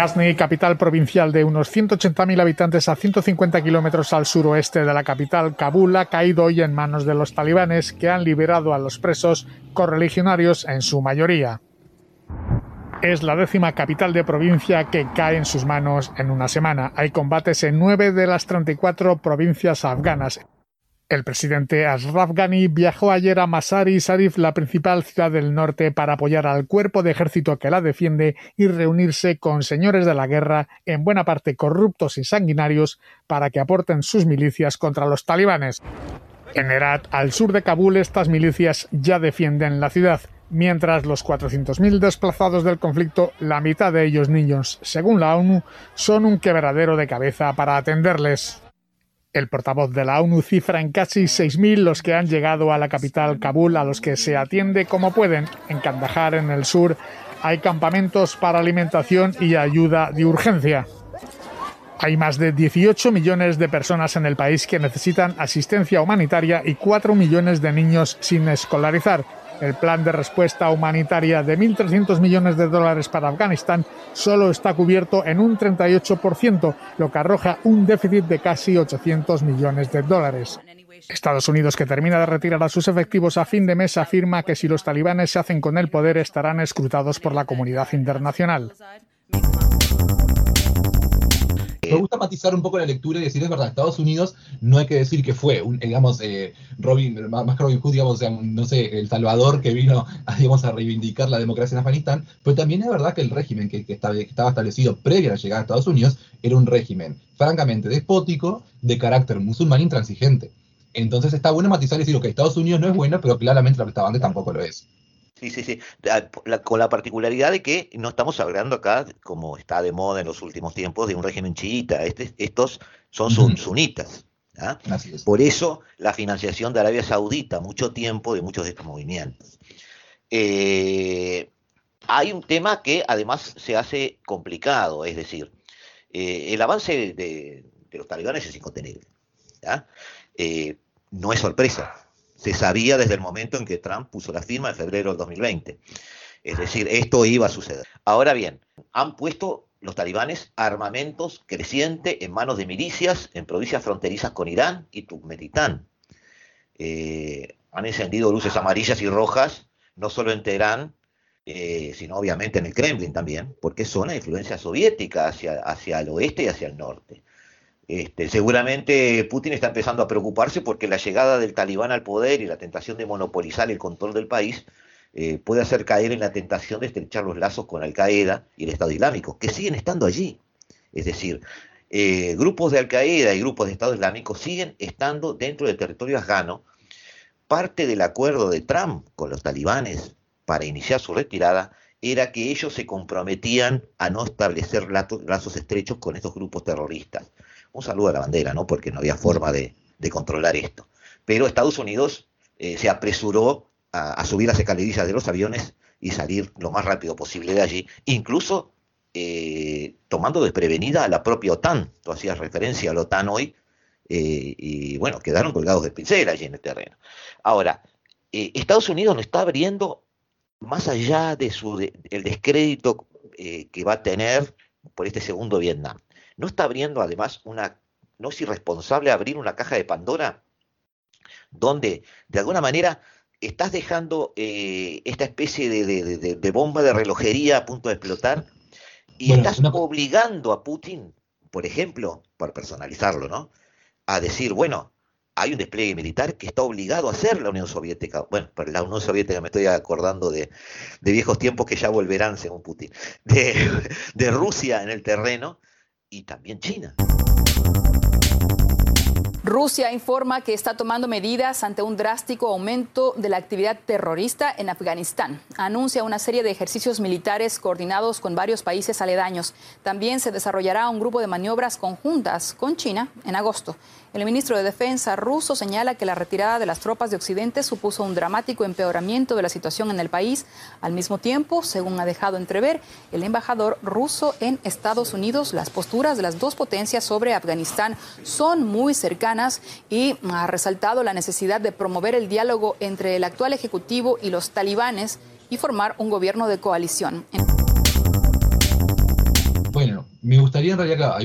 [0.00, 5.56] Ghazni, capital provincial de unos 180.000 habitantes a 150 kilómetros al suroeste de la capital,
[5.56, 9.46] Kabul, ha caído hoy en manos de los talibanes que han liberado a los presos
[9.74, 11.60] correligionarios en su mayoría.
[13.02, 16.94] Es la décima capital de provincia que cae en sus manos en una semana.
[16.96, 20.40] Hay combates en nueve de las 34 provincias afganas.
[21.10, 26.12] El presidente Ashraf Ghani viajó ayer a Masari Sarif, la principal ciudad del norte, para
[26.12, 30.68] apoyar al cuerpo de ejército que la defiende y reunirse con señores de la guerra,
[30.86, 35.82] en buena parte corruptos y sanguinarios, para que aporten sus milicias contra los talibanes.
[36.54, 41.98] En Herat, al sur de Kabul, estas milicias ya defienden la ciudad, mientras los 400.000
[41.98, 47.08] desplazados del conflicto, la mitad de ellos niños, según la ONU, son un quebradero de
[47.08, 48.62] cabeza para atenderles.
[49.32, 52.88] El portavoz de la ONU cifra en casi 6.000 los que han llegado a la
[52.88, 55.44] capital Kabul, a los que se atiende como pueden.
[55.68, 56.96] En Kandahar, en el sur,
[57.40, 60.84] hay campamentos para alimentación y ayuda de urgencia.
[62.00, 66.74] Hay más de 18 millones de personas en el país que necesitan asistencia humanitaria y
[66.74, 69.24] 4 millones de niños sin escolarizar.
[69.60, 75.24] El plan de respuesta humanitaria de 1.300 millones de dólares para Afganistán solo está cubierto
[75.24, 80.58] en un 38%, lo que arroja un déficit de casi 800 millones de dólares.
[81.08, 84.54] Estados Unidos, que termina de retirar a sus efectivos a fin de mes, afirma que
[84.54, 88.72] si los talibanes se hacen con el poder estarán escrutados por la comunidad internacional.
[91.90, 94.86] Me gusta matizar un poco la lectura y decir, es verdad, Estados Unidos no hay
[94.86, 98.98] que decir que fue, un, digamos, eh, Robin, más que Robin Hood, digamos, no sé,
[98.98, 103.14] el Salvador que vino a, a reivindicar la democracia en Afganistán, pero también es verdad
[103.14, 106.66] que el régimen que, estaba, establecido previo a la llegada de Estados Unidos era un
[106.66, 110.50] régimen francamente despótico, de carácter musulmán intransigente.
[110.94, 113.84] Entonces está bueno matizar y decir, que Estados Unidos no es bueno, pero claramente la
[113.84, 114.86] prestaba tampoco lo es.
[115.40, 115.80] Sí, sí, sí.
[116.64, 120.42] con la particularidad de que no estamos hablando acá, como está de moda en los
[120.42, 122.04] últimos tiempos, de un régimen chiita.
[122.04, 124.26] Este, estos son sunitas.
[125.24, 129.58] Por eso la financiación de Arabia Saudita, mucho tiempo de muchos de estos movimientos.
[130.28, 131.48] Eh,
[132.06, 135.50] hay un tema que además se hace complicado, es decir,
[136.12, 139.06] eh, el avance de, los talibanes es incontenible.
[140.36, 140.76] Eh,
[141.10, 142.09] no es sorpresa
[142.40, 145.78] se sabía desde el momento en que Trump puso la firma en febrero del 2020.
[146.42, 147.86] Es decir, esto iba a suceder.
[148.06, 148.60] Ahora bien,
[148.92, 154.88] han puesto los talibanes armamentos creciente en manos de milicias en provincias fronterizas con Irán
[154.90, 155.86] y Turkmenistán.
[156.78, 160.94] Eh, han encendido luces amarillas y rojas, no solo en Teherán,
[161.44, 166.08] eh, sino obviamente en el Kremlin también, porque son la influencia soviética hacia, hacia el
[166.08, 167.22] oeste y hacia el norte.
[167.90, 172.46] Este, seguramente Putin está empezando a preocuparse porque la llegada del talibán al poder y
[172.46, 174.64] la tentación de monopolizar el control del país
[175.12, 178.62] eh, puede hacer caer en la tentación de estrechar los lazos con Al Qaeda y
[178.62, 180.38] el Estado Islámico, que siguen estando allí.
[180.92, 181.40] Es decir,
[181.90, 186.16] eh, grupos de Al Qaeda y grupos de Estado Islámico siguen estando dentro del territorio
[186.18, 186.62] afgano.
[187.48, 191.72] Parte del acuerdo de Trump con los talibanes para iniciar su retirada
[192.02, 197.32] era que ellos se comprometían a no establecer lazos estrechos con estos grupos terroristas
[197.72, 198.66] un saludo a la bandera, ¿no?
[198.66, 199.74] Porque no había forma de,
[200.10, 200.88] controlar esto.
[201.24, 202.28] Pero Estados Unidos
[202.58, 207.14] eh, se apresuró a, subir las escalerillas de los aviones y salir lo más rápido
[207.16, 208.72] posible de allí, incluso
[209.12, 211.92] eh, tomando desprevenida a la propia OTAN.
[212.02, 213.54] Tú hacías referencia a la OTAN hoy,
[214.08, 216.96] eh, y bueno, quedaron colgados de pincel allí en el terreno.
[217.42, 217.82] Ahora,
[218.32, 220.04] Estados Unidos no está abriendo,
[220.60, 223.06] más allá de su el descrédito
[223.36, 224.54] que va a tener
[224.94, 225.96] por este segundo Vietnam,
[226.40, 227.78] ¿No está abriendo además una,
[228.16, 230.42] no es irresponsable abrir una caja de Pandora
[231.50, 233.02] donde de alguna manera
[233.42, 238.46] estás dejando eh, esta especie de, bomba de relojería a punto de explotar
[239.18, 241.14] y estás obligando a Putin,
[241.50, 243.50] por ejemplo, por personalizarlo, ¿no?
[244.06, 244.94] A decir, bueno,
[245.34, 248.26] hay un despliegue militar que está obligado a hacer la Unión Soviética.
[248.30, 250.48] Bueno, pero la Unión Soviética me estoy acordando de,
[251.02, 252.90] viejos tiempos que ya volverán, según Putin,
[253.24, 255.60] de Rusia en el terreno
[256.10, 256.94] y también China.
[259.42, 264.68] Rusia informa que está tomando medidas ante un drástico aumento de la actividad terrorista en
[264.68, 265.40] Afganistán.
[265.56, 269.54] Anuncia una serie de ejercicios militares coordinados con varios países aledaños.
[269.82, 273.76] También se desarrollará un grupo de maniobras conjuntas con China en agosto.
[274.12, 278.02] El ministro de Defensa ruso señala que la retirada de las tropas de Occidente supuso
[278.02, 280.44] un dramático empeoramiento de la situación en el país.
[280.82, 286.18] Al mismo tiempo, según ha dejado entrever el embajador ruso en Estados Unidos, las posturas
[286.18, 289.30] de las dos potencias sobre Afganistán son muy cercanas
[289.88, 294.50] y ha resaltado la necesidad de promover el diálogo entre el actual Ejecutivo y los
[294.50, 297.24] talibanes y formar un gobierno de coalición.
[299.72, 301.18] Bueno, me gustaría en realidad,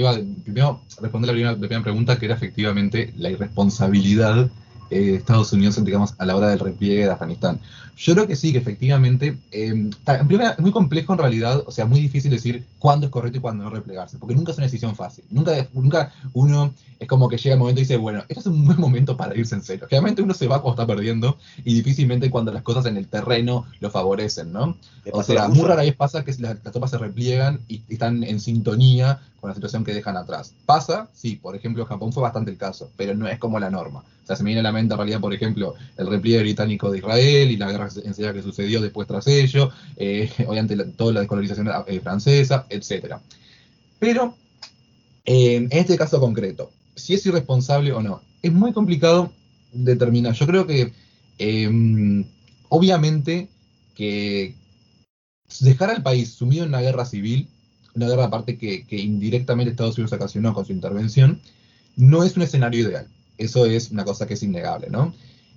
[0.43, 4.49] primero responder la primera pregunta, que era efectivamente la irresponsabilidad
[4.89, 7.59] de Estados Unidos, digamos, a la hora del repliegue de Afganistán.
[7.97, 11.71] Yo creo que sí, que efectivamente, eh, en primera, es muy complejo en realidad, o
[11.71, 14.65] sea, muy difícil decir cuándo es correcto y cuándo no replegarse, porque nunca es una
[14.65, 15.23] decisión fácil.
[15.29, 18.65] Nunca, nunca uno es como que llega el momento y dice, bueno, este es un
[18.65, 19.87] buen momento para irse en serio.
[19.89, 23.65] Generalmente uno se va cuando está perdiendo y difícilmente cuando las cosas en el terreno
[23.79, 24.77] lo favorecen, ¿no?
[25.11, 29.21] O sea, muy rara vez pasa que las, tropas se repliegan y, están en sintonía
[29.39, 30.53] con la situación que dejan atrás.
[30.65, 31.09] ¿Pasa?
[31.13, 34.03] Sí, por ejemplo, Japón fue bastante el caso, pero no es como la norma.
[34.25, 36.89] O sea, se me viene a la mente en realidad, por ejemplo, el repliegue británico
[36.89, 41.19] de Israel y la guerra enseguida que sucedió después tras ello, eh, obviamente toda la
[41.19, 43.17] descolonización eh, francesa, etc.
[43.99, 44.35] Pero,
[45.25, 49.31] eh, en este caso concreto, si es irresponsable o no, es muy complicado
[49.71, 50.33] determinar.
[50.33, 50.91] Yo creo que,
[51.37, 52.25] em,
[52.69, 53.47] obviamente,
[53.93, 54.55] que
[55.59, 57.47] dejar al país sumido en una guerra civil,
[57.93, 61.41] una guerra aparte que, que indirectamente Estados Unidos ocasionó con su intervención,
[61.95, 63.07] no es un escenario ideal.
[63.37, 65.13] Eso es una cosa que es innegable, ¿no?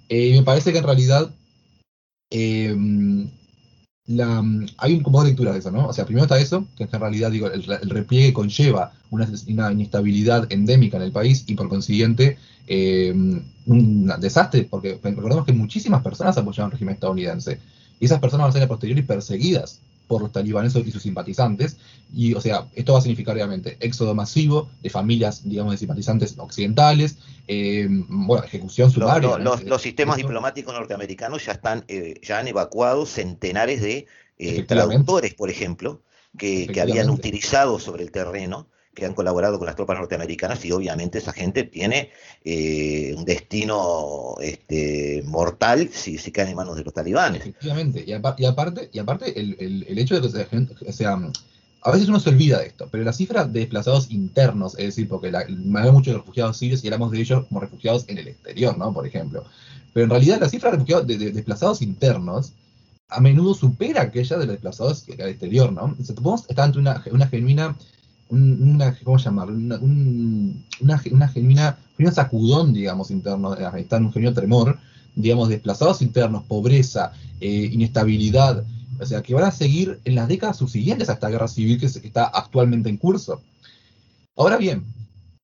[0.09, 1.31] Eh, me parece que en realidad
[2.31, 2.75] eh,
[4.07, 4.43] la,
[4.79, 5.87] hay un, como dos lecturas de eso, ¿no?
[5.87, 9.29] O sea, primero está eso, que en realidad digo, el, repliegue conlleva una,
[9.73, 13.13] inestabilidad endémica en el país y por consiguiente eh,
[13.67, 17.61] un desastre, porque recordemos que muchísimas personas apoyaron al régimen estadounidense
[18.01, 21.77] y esas personas van a ser a posteriori perseguidas por los talibanes y sus simpatizantes.
[22.13, 26.35] Y, o sea, esto va a significar obviamente éxodo masivo de familias, digamos, de simpatizantes
[26.39, 29.39] occidentales, eh, bueno, ejecución sumaria.
[29.39, 34.07] los, sistemas diplomáticos norteamericanos ya están, eh, ya han evacuado centenares de
[34.39, 36.03] eh, traductores, por ejemplo,
[36.37, 38.69] que, que habían utilizado sobre el terreno
[38.99, 42.11] que han colaborado con las tropas norteamericanas y obviamente esa gente tiene
[42.45, 47.43] eh, un destino este, mortal si, si caen en manos de los talibanes.
[47.43, 51.19] Efectivamente, y, aparte, y aparte el, hecho de que sea,
[51.83, 55.09] a veces uno se olvida de esto, pero la cifra de desplazados internos, es decir,
[55.09, 58.77] porque la, hay muchos refugiados sirios y hablamos de ellos como refugiados en el exterior,
[58.77, 58.93] ¿no?
[58.93, 59.45] Por ejemplo.
[59.95, 62.53] Pero en realidad la cifra de, de, desplazados internos
[63.09, 65.87] a menudo supera aquella de los desplazados al exterior, ¿no?
[65.99, 66.17] Entonces,
[66.49, 67.77] estar ante una genuina
[68.31, 69.55] una, ¿cómo llamarlo?
[69.55, 71.79] Una, una, genuina,
[72.13, 74.79] sacudón, digamos, interno de Afganistán, un genuino tremor,
[75.15, 78.65] digamos, desplazados internos, pobreza, eh, inestabilidad,
[79.01, 81.87] o sea, que van a seguir en las décadas subsiguientes a esta guerra civil que,
[81.87, 83.41] está actualmente en curso.
[84.37, 84.85] Ahora bien,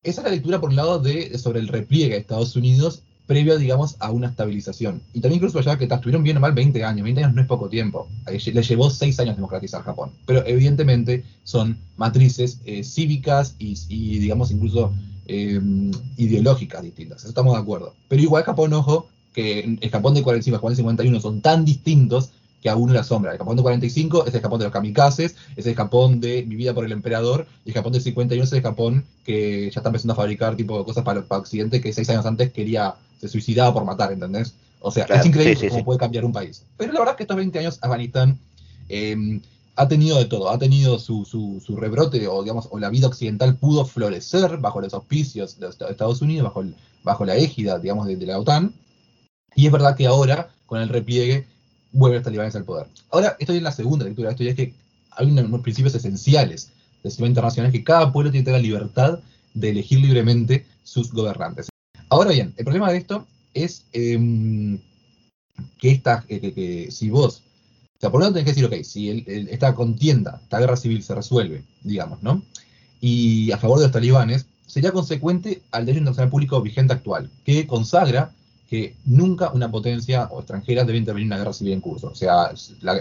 [0.03, 3.59] esa es la lectura, por un lado, de, sobre el repliegue de Estados Unidos previo,
[3.59, 5.01] digamos, a una estabilización.
[5.13, 7.47] Y también incluso allá que estuvieron bien o mal 20 años, 20 años no es
[7.47, 14.19] poco tiempo, le llevó 6 años democratizar Japón, pero evidentemente son matrices eh, cívicas y,
[14.19, 14.93] digamos, incluso
[15.27, 17.95] em, ideológicas distintas, eso estamos de acuerdo.
[18.09, 21.65] Pero igual Japón, ojo, que el Japón de 45 y Japón de 51 son tan
[21.65, 22.31] distintos
[22.65, 23.33] que a uno le asombra.
[23.33, 26.57] El Japón de 45 es el Japón de los kamikazes, es el Japón de Mi
[26.57, 29.91] vida por el emperador, y el Japón de 51 es el Japón que ya está
[29.91, 33.73] empezando a fabricar tipo cosas para, para Occidente que seis años antes quería se suicidaba
[33.73, 34.55] por matar, ¿entendés?
[34.81, 36.63] O sea, es increíble cómo puede cambiar un país.
[36.77, 38.39] Pero la verdad es que estos 20 años Afganistán
[38.91, 39.41] em,
[39.77, 43.57] ha tenido de todo, ha tenido su, su, rebrote, o digamos, o la vida occidental
[43.57, 46.65] pudo florecer bajo los auspicios de Estados Unidos, bajo,
[47.03, 48.75] bajo la égida, digamos, de, la OTAN.
[49.55, 51.47] Y es verdad que ahora, con el repliegue,
[51.93, 52.89] vuelven los talibanes al poder.
[53.11, 54.75] Ahora, estoy en la segunda lectura, esto ya es que
[55.13, 59.21] hay unos principios esenciales del sistema internacional, que cada pueblo tiene la libertad
[59.55, 61.69] de elegir libremente sus gobernantes.
[62.15, 64.79] Ahora bien, el problema de esto es em,
[65.81, 67.43] que, esta, que, si vos,
[67.97, 71.03] o sea, por lo tanto tenés que decir, ok, si esta contienda, esta guerra civil
[71.03, 72.41] se resuelve, digamos, ¿no?
[73.01, 77.67] Y a favor de los talibanes, sería consecuente al derecho internacional público vigente actual, que
[77.67, 78.31] consagra
[78.71, 82.11] que nunca una potencia o extranjera debe intervenir en una guerra civil en curso.
[82.13, 82.53] O sea,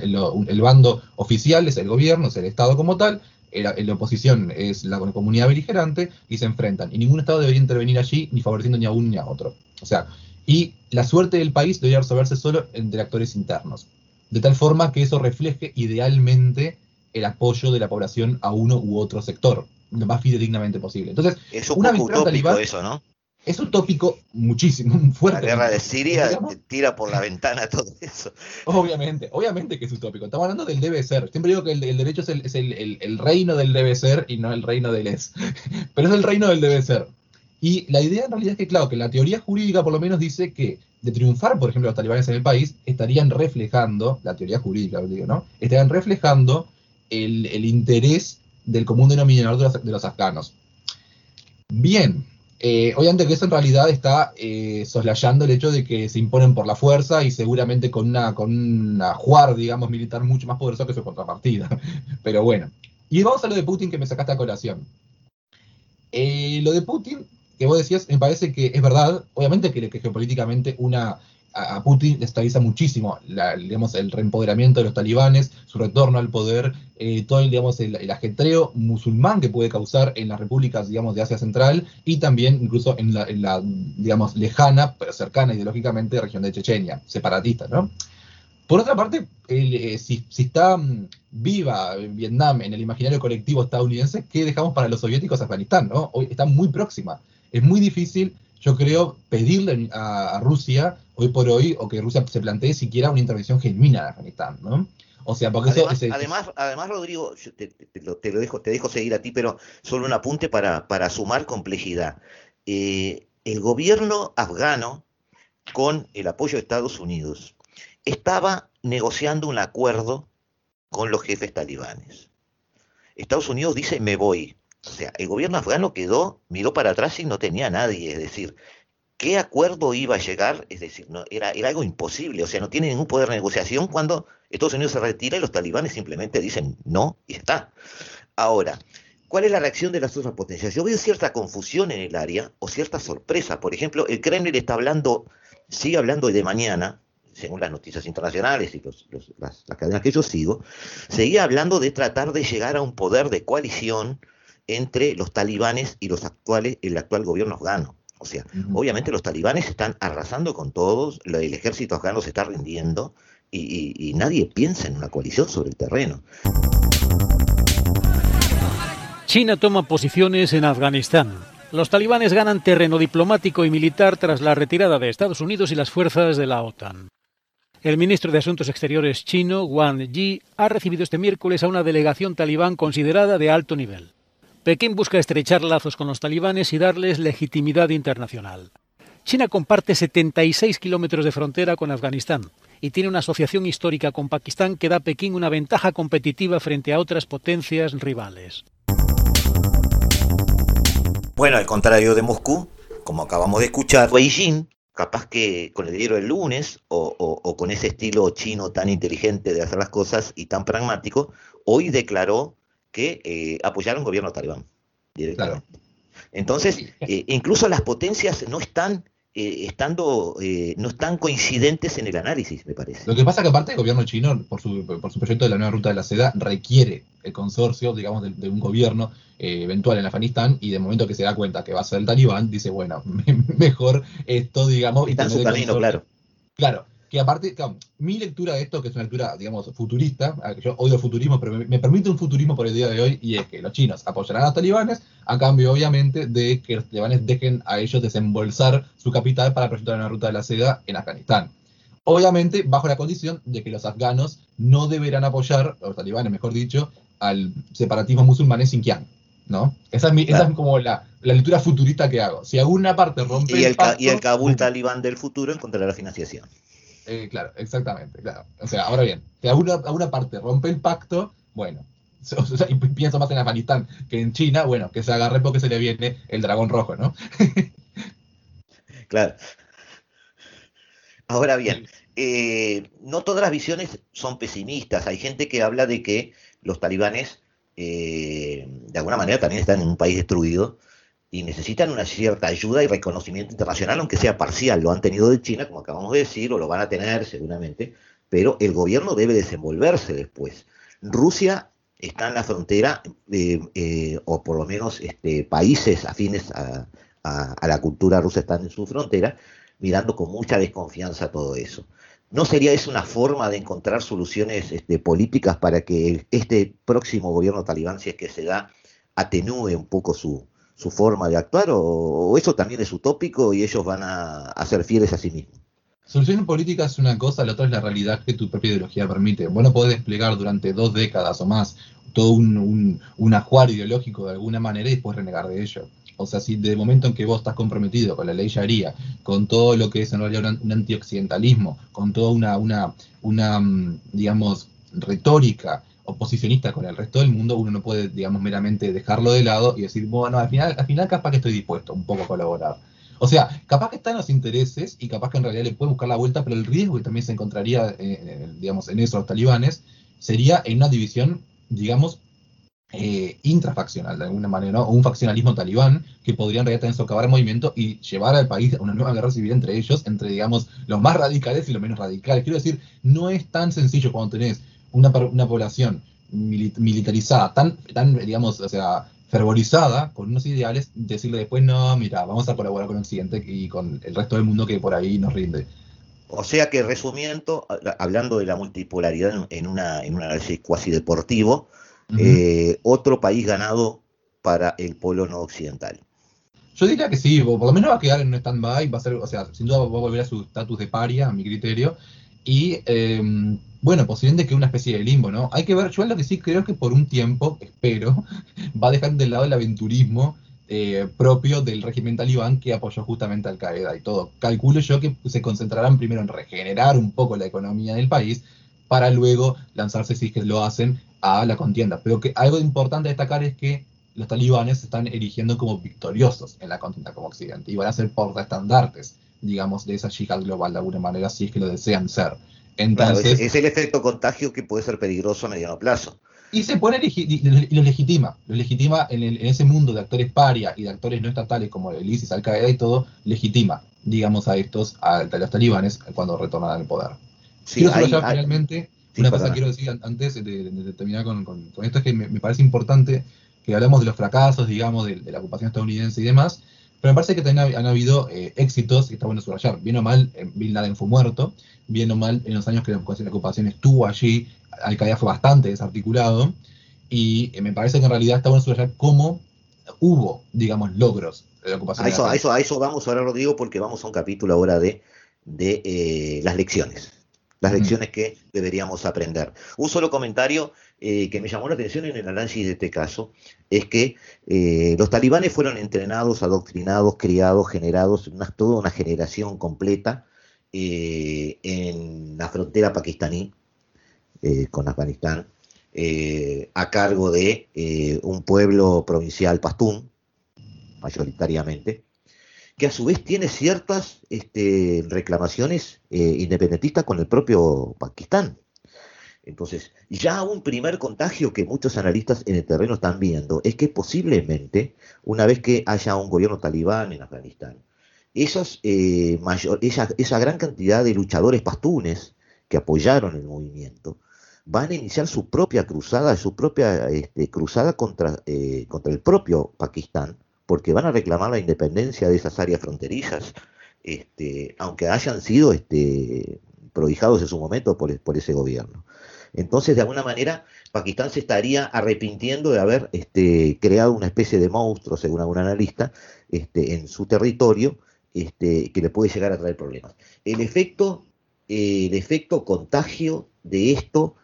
[0.02, 3.22] el, bando oficial es el gobierno, es el Estado como tal,
[3.62, 6.94] la, oposición es la comunidad beligerante y se enfrentan.
[6.94, 9.56] Y ningún Estado debería intervenir allí, ni favoreciendo ni a uno ni a otro.
[9.82, 10.08] O sea,
[10.46, 13.88] y la suerte del país debería resolverse solo entre actores internos.
[14.30, 16.78] De tal forma que eso refleje idealmente
[17.14, 21.12] el apoyo de la población a uno u otro sector, lo más fidedignamente posible.
[21.12, 23.02] Entonces, es un una poco utópico eso, ¿no?
[23.46, 25.42] Es un tópico muchísimo, fuerte.
[25.42, 28.34] La guerra de Siria tira por la ventana todo eso.
[28.66, 30.26] Obviamente, obviamente que es utópico.
[30.26, 31.30] Estamos hablando del debe ser.
[31.32, 34.92] Siempre digo que el, derecho es, el, reino del debe ser y no el reino
[34.92, 35.34] del es.
[35.94, 37.08] Pero es el reino del debe ser.
[37.60, 40.20] Y la idea en realidad es que, claro, que la teoría jurídica por lo menos
[40.20, 44.60] dice que de triunfar, por ejemplo, los talibanes en el país, estarían reflejando, la teoría
[44.60, 45.46] jurídica, digo, ¿no?
[45.60, 46.68] Estarían reflejando
[47.10, 50.54] el, interés del común denominador de los, de los afganos.
[51.70, 52.26] Bien,
[52.66, 56.56] eh, obviamente que eso en realidad está eh, soslayando el hecho de que se imponen
[56.56, 60.88] por la fuerza y seguramente con una, con una juar, digamos, militar mucho más poderoso
[60.88, 61.68] que su contrapartida.
[62.24, 62.72] Pero bueno.
[63.10, 64.88] Y vamos a lo de Putin que me sacaste a colación.
[66.14, 67.28] Eh, lo de Putin,
[67.60, 69.26] que vos decías, me parece que es verdad.
[69.34, 71.20] Obviamente que, que geopolíticamente una
[71.54, 73.20] a, Putin le estabiliza muchísimo
[73.58, 78.10] digamos, el reempoderamiento de los talibanes, su retorno al poder, eh, todo el, digamos, el,
[78.10, 82.96] ajetreo musulmán que puede causar en las repúblicas digamos, de Asia Central y también incluso
[82.98, 87.68] en la, digamos, lejana, pero cercana ideológicamente, región de Chechenia, separatista.
[87.68, 87.90] ¿no?
[88.68, 94.46] Por otra parte, eh, si, está mm, viva Vietnam en el imaginario colectivo estadounidense, ¿qué
[94.46, 95.90] dejamos para los soviéticos Afganistán?
[95.90, 96.10] ¿no?
[96.14, 97.20] Hoy está muy próxima.
[97.52, 98.34] Es muy difícil
[98.64, 103.20] yo creo, pedirle a, Rusia hoy por hoy, o que Rusia se plantee siquiera una
[103.20, 104.88] intervención genuina en Afganistán, ¿no?
[105.26, 109.22] O sea, porque además, eso además, además, Rodrigo, te, lo, dejo, te dejo seguir a
[109.22, 112.22] ti, pero solo un apunte para, para sumar complejidad.
[112.66, 115.04] Eh, el gobierno afgano,
[115.74, 117.56] con el apoyo de Estados Unidos,
[118.06, 120.28] estaba negociando un acuerdo
[120.90, 122.30] con los jefes talibanes.
[123.16, 124.56] Estados Unidos dice me voy.
[124.86, 128.12] O sea, el gobierno afgano quedó, miró para atrás y no tenía nadie.
[128.12, 128.56] Es decir,
[129.18, 130.66] ¿qué acuerdo iba a llegar?
[130.70, 132.44] Es decir, no, era, algo imposible.
[132.44, 135.52] O sea, no tiene ningún poder de negociación cuando Estados Unidos se retira y los
[135.52, 137.72] talibanes simplemente dicen no y está.
[138.36, 138.78] Ahora,
[139.30, 140.74] ¿cuál es la reacción de las otras potencias?
[140.76, 143.62] Yo veo cierta confusión en el área o cierta sorpresa.
[143.62, 145.26] Por ejemplo, el Kremlin está hablando,
[145.70, 147.02] sigue hablando de mañana,
[147.34, 148.82] según las noticias internacionales y
[149.38, 150.64] las, cadenas que yo sigo,
[151.10, 154.20] seguía hablando de tratar de llegar a un poder de coalición
[154.68, 157.96] entre los talibanes y los actuales, el actual gobierno afgano.
[158.20, 163.14] O sea, obviamente los talibanes están arrasando con todos, el ejército afgano se está rindiendo
[163.52, 166.24] y nadie piensa en una coalición sobre el terreno.
[169.26, 171.34] China toma posiciones en Afganistán.
[171.72, 175.90] Los talibanes ganan terreno diplomático y militar tras la retirada de Estados Unidos y las
[175.90, 177.10] fuerzas de la OTAN.
[177.82, 182.36] El ministro de Asuntos Exteriores chino, Wang Yi, ha recibido este miércoles a una delegación
[182.36, 184.12] talibán considerada de alto nivel.
[184.64, 188.72] Pekín busca estrechar lazos con los talibanes y darles legitimidad internacional.
[189.26, 192.44] China comparte 76 kilómetros de frontera con Afganistán
[192.80, 196.94] y tiene una asociación histórica con Pakistán que da a Pekín una ventaja competitiva frente
[196.94, 198.64] a otras potencias rivales.
[201.36, 202.70] Bueno, al contrario de Moscú,
[203.04, 207.88] como acabamos de escuchar, Beijing capaz que con el diario del lunes o, con ese
[207.88, 211.34] estilo chino tan inteligente de hacer las cosas y tan pragmático,
[211.66, 212.56] hoy declaró
[212.94, 214.64] que eh, apoyaron al gobierno talibán
[215.14, 215.68] directamente.
[216.32, 219.04] Entonces, eh, incluso las potencias no están
[219.36, 223.02] eh, estando, eh, no están coincidentes en el análisis, me parece.
[223.08, 225.58] Lo que pasa que aparte el gobierno chino, por su, por su proyecto de la
[225.58, 230.06] nueva ruta de la seda, requiere el consorcio, digamos, de, un gobierno eh, eventual en
[230.06, 232.70] Afganistán y de momento que se da cuenta que va a ser el talibán, dice,
[232.70, 233.02] bueno,
[233.58, 235.10] mejor esto, digamos...
[235.10, 236.04] Está en su camino, claro.
[236.56, 237.56] Claro, que aparte,
[238.00, 241.60] mi lectura de esto, que es una lectura, digamos, futurista, yo odio el futurismo, pero
[241.60, 244.42] me, permite un futurismo por el día de hoy, y es que los chinos apoyarán
[244.42, 249.12] a los talibanes, a cambio, obviamente, de que los talibanes dejen a ellos desembolsar su
[249.12, 251.52] capital para presentar una ruta de la seda en Afganistán.
[252.04, 256.92] Obviamente, bajo la condición de que los afganos no deberán apoyar, los talibanes, mejor dicho,
[257.20, 259.06] al separatismo musulmán en Xinjiang.
[259.46, 259.76] ¿no?
[259.92, 262.44] Esa es, como la, lectura futurista que hago.
[262.44, 266.50] Si alguna parte rompe y el, y el Kabul talibán del futuro encontrará la financiación.
[267.06, 268.46] Eh, claro, exactamente, claro.
[268.60, 271.86] O sea, ahora bien, si alguna, alguna parte rompe el pacto, bueno,
[272.70, 275.80] y pienso más en Afganistán que en China, bueno, que se agarre porque se le
[275.80, 277.14] viene el dragón rojo, ¿no?
[279.08, 279.36] claro.
[281.28, 285.08] Ahora bien, eh, no todas las visiones son pesimistas.
[285.08, 287.42] Hay gente que habla de que los talibanes,
[287.76, 290.78] eh, de alguna manera, también están en un país destruido
[291.34, 294.82] y necesitan una cierta ayuda y reconocimiento internacional, aunque sea parcial.
[294.82, 297.96] Lo han tenido de China, como acabamos de decir, o lo van a tener seguramente,
[298.30, 300.68] pero el gobierno debe desenvolverse después.
[301.02, 306.88] Rusia está en la frontera, eh, eh, o por lo menos este, países afines a,
[307.24, 309.36] la cultura rusa están en su frontera,
[309.80, 311.88] mirando con mucha desconfianza todo eso.
[312.30, 317.64] ¿No sería eso una forma de encontrar soluciones este, políticas para que este próximo gobierno
[317.64, 318.70] talibán, si es que se da,
[319.16, 323.84] atenúe un poco su, su forma de actuar o, eso también es utópico y ellos
[323.86, 325.60] van a, ser fieles a sí mismos?
[326.06, 329.48] Solución política es una cosa, la otra es la realidad que tu propia ideología permite.
[329.48, 331.78] Vos no podés desplegar durante dos décadas o más
[332.12, 332.58] todo un,
[333.18, 333.34] un,
[333.70, 335.88] ideológico de alguna manera y después renegar de ello.
[336.18, 338.94] O sea, si de momento en que vos estás comprometido con la ley Sharia,
[339.24, 344.00] con todo lo que es en realidad un, antioccidentalismo, con toda una, una, una mm,
[344.12, 349.44] digamos, retórica oposicionista con el resto del mundo, uno no puede, digamos, meramente dejarlo de
[349.44, 352.28] lado y decir, bueno, al final, al final capaz que estoy dispuesto un poco a
[352.28, 352.78] colaborar.
[353.20, 356.10] O sea, capaz que están los intereses y capaz que en realidad le puede buscar
[356.10, 359.84] la vuelta, pero el riesgo que también se encontraría, eh, digamos, en eso los talibanes
[360.20, 362.20] sería en una división, digamos,
[362.96, 367.26] eh, intrafaccional de alguna manera, o un faccionalismo talibán que podría en realidad también socavar
[367.26, 370.68] el movimiento y llevar al país a una nueva guerra civil entre ellos, entre, digamos,
[370.86, 372.44] los más radicales y los menos radicales.
[372.44, 374.62] Quiero decir, no es tan sencillo cuando tenés
[374.94, 381.64] una, una población militarizada, tan, tan, digamos, o sea, fervorizada con unos ideales, decirle después,
[381.64, 384.94] no, mira, vamos a colaborar con Occidente y con el resto del mundo que por
[384.94, 385.68] ahí nos rinde.
[386.28, 387.68] O sea que resumiendo,
[388.00, 391.68] hablando de la multipolaridad en, una, en un análisis cuasi deportivo,
[392.18, 394.02] eh, otro país ganado
[394.42, 396.00] para el polo no occidental.
[396.76, 399.02] Yo diría que sí, por lo menos va a quedar en un stand-by, va a
[399.02, 401.44] ser, o sea, sin duda va a volver a su estatus de paria, a mi
[401.44, 401.98] criterio,
[402.44, 405.50] y em, bueno, posiblemente que una especie de limbo, ¿no?
[405.52, 408.24] Hay que ver, yo lo que sí creo que por un tiempo, espero,
[408.82, 410.38] va a dejar de lado el aventurismo
[410.70, 414.32] eh, propio del régimen talibán que apoyó justamente Al Qaeda y todo.
[414.40, 418.44] Calculo yo que se concentrarán primero en regenerar un poco la economía del país
[418.88, 422.00] para luego lanzarse, si es que lo hacen, a la contienda.
[422.04, 423.86] Pero que algo importante a destacar es que
[424.16, 427.94] los talibanes se están erigiendo como victoriosos en la contienda como Occidente y van a
[427.94, 432.10] ser portaestandartes, digamos, de esa yihad global de alguna manera, si es que lo desean
[432.10, 432.34] ser.
[432.78, 436.18] Entonces, es, el efecto contagio que puede ser peligroso a mediano plazo.
[436.52, 440.84] Y se pone y lo legitima, lo legitima en, ese mundo de actores paria y
[440.84, 444.96] de actores no estatales como el ISIS, Al Qaeda y todo, legitima, digamos, a estos,
[445.02, 447.12] a, los talibanes cuando retornan al poder.
[447.72, 452.62] quiero finalmente, una cosa quiero decir antes de, terminar con, esto, es que me, parece
[452.62, 453.24] importante
[453.66, 456.62] que hablamos de los fracasos, digamos, de, la ocupación estadounidense y demás,
[457.04, 460.02] pero me parece que también han habido eh, éxitos, y está bueno subrayar, bien o
[460.02, 461.54] mal, eh, Bin Laden fue muerto,
[461.90, 464.48] bien o mal, en los años que la ocupación estuvo allí,
[464.82, 466.54] Al-Qaeda fue bastante desarticulado,
[467.10, 469.42] y eh, me parece que en realidad está bueno subrayar cómo
[470.00, 472.06] hubo, digamos, logros de la ocupación.
[472.06, 474.80] A eso, a eso, a eso vamos ahora, Rodrigo, porque vamos a un capítulo ahora
[474.80, 475.02] de,
[475.44, 477.12] de las lecciones
[477.64, 479.54] las lecciones que deberíamos aprender.
[479.78, 483.32] Un solo comentario eh, que me llamó la atención en el análisis de este caso
[483.70, 484.16] es que
[484.48, 490.26] eh, los talibanes fueron entrenados, adoctrinados, criados, generados, toda una generación completa
[490.72, 493.54] eh, en la frontera pakistaní
[494.72, 495.48] con Afganistán,
[496.74, 497.70] a cargo de
[498.24, 500.12] un pueblo provincial pastún,
[501.02, 502.04] mayoritariamente,
[502.78, 508.58] que a su vez tiene ciertas este, reclamaciones eh, independentistas con el propio Pakistán.
[509.46, 513.90] Entonces, ya un primer contagio que muchos analistas en el terreno están viendo es que
[513.90, 517.78] posiblemente, una vez que haya un gobierno talibán en Afganistán,
[518.34, 522.36] esos, eh, mayor, esa, gran cantidad de luchadores pastunes
[522.68, 524.18] que apoyaron el movimiento
[524.66, 529.74] van a iniciar su propia cruzada, su propia este, cruzada contra, eh, contra el propio
[529.78, 533.54] Pakistán, porque van a reclamar la independencia de esas áreas fronterizas,
[534.04, 536.62] este, aunque hayan sido este,
[536.94, 539.03] prodigados en su momento por, ese gobierno.
[539.54, 544.70] Entonces, de alguna manera, Pakistán se estaría arrepintiendo de haber este, creado una especie de
[544.70, 546.12] monstruo, según algún analista,
[546.50, 547.98] este, en su territorio,
[548.34, 550.16] este, que le puede llegar a traer problemas.
[550.44, 551.26] El efecto,
[551.68, 554.36] el efecto contagio de esto,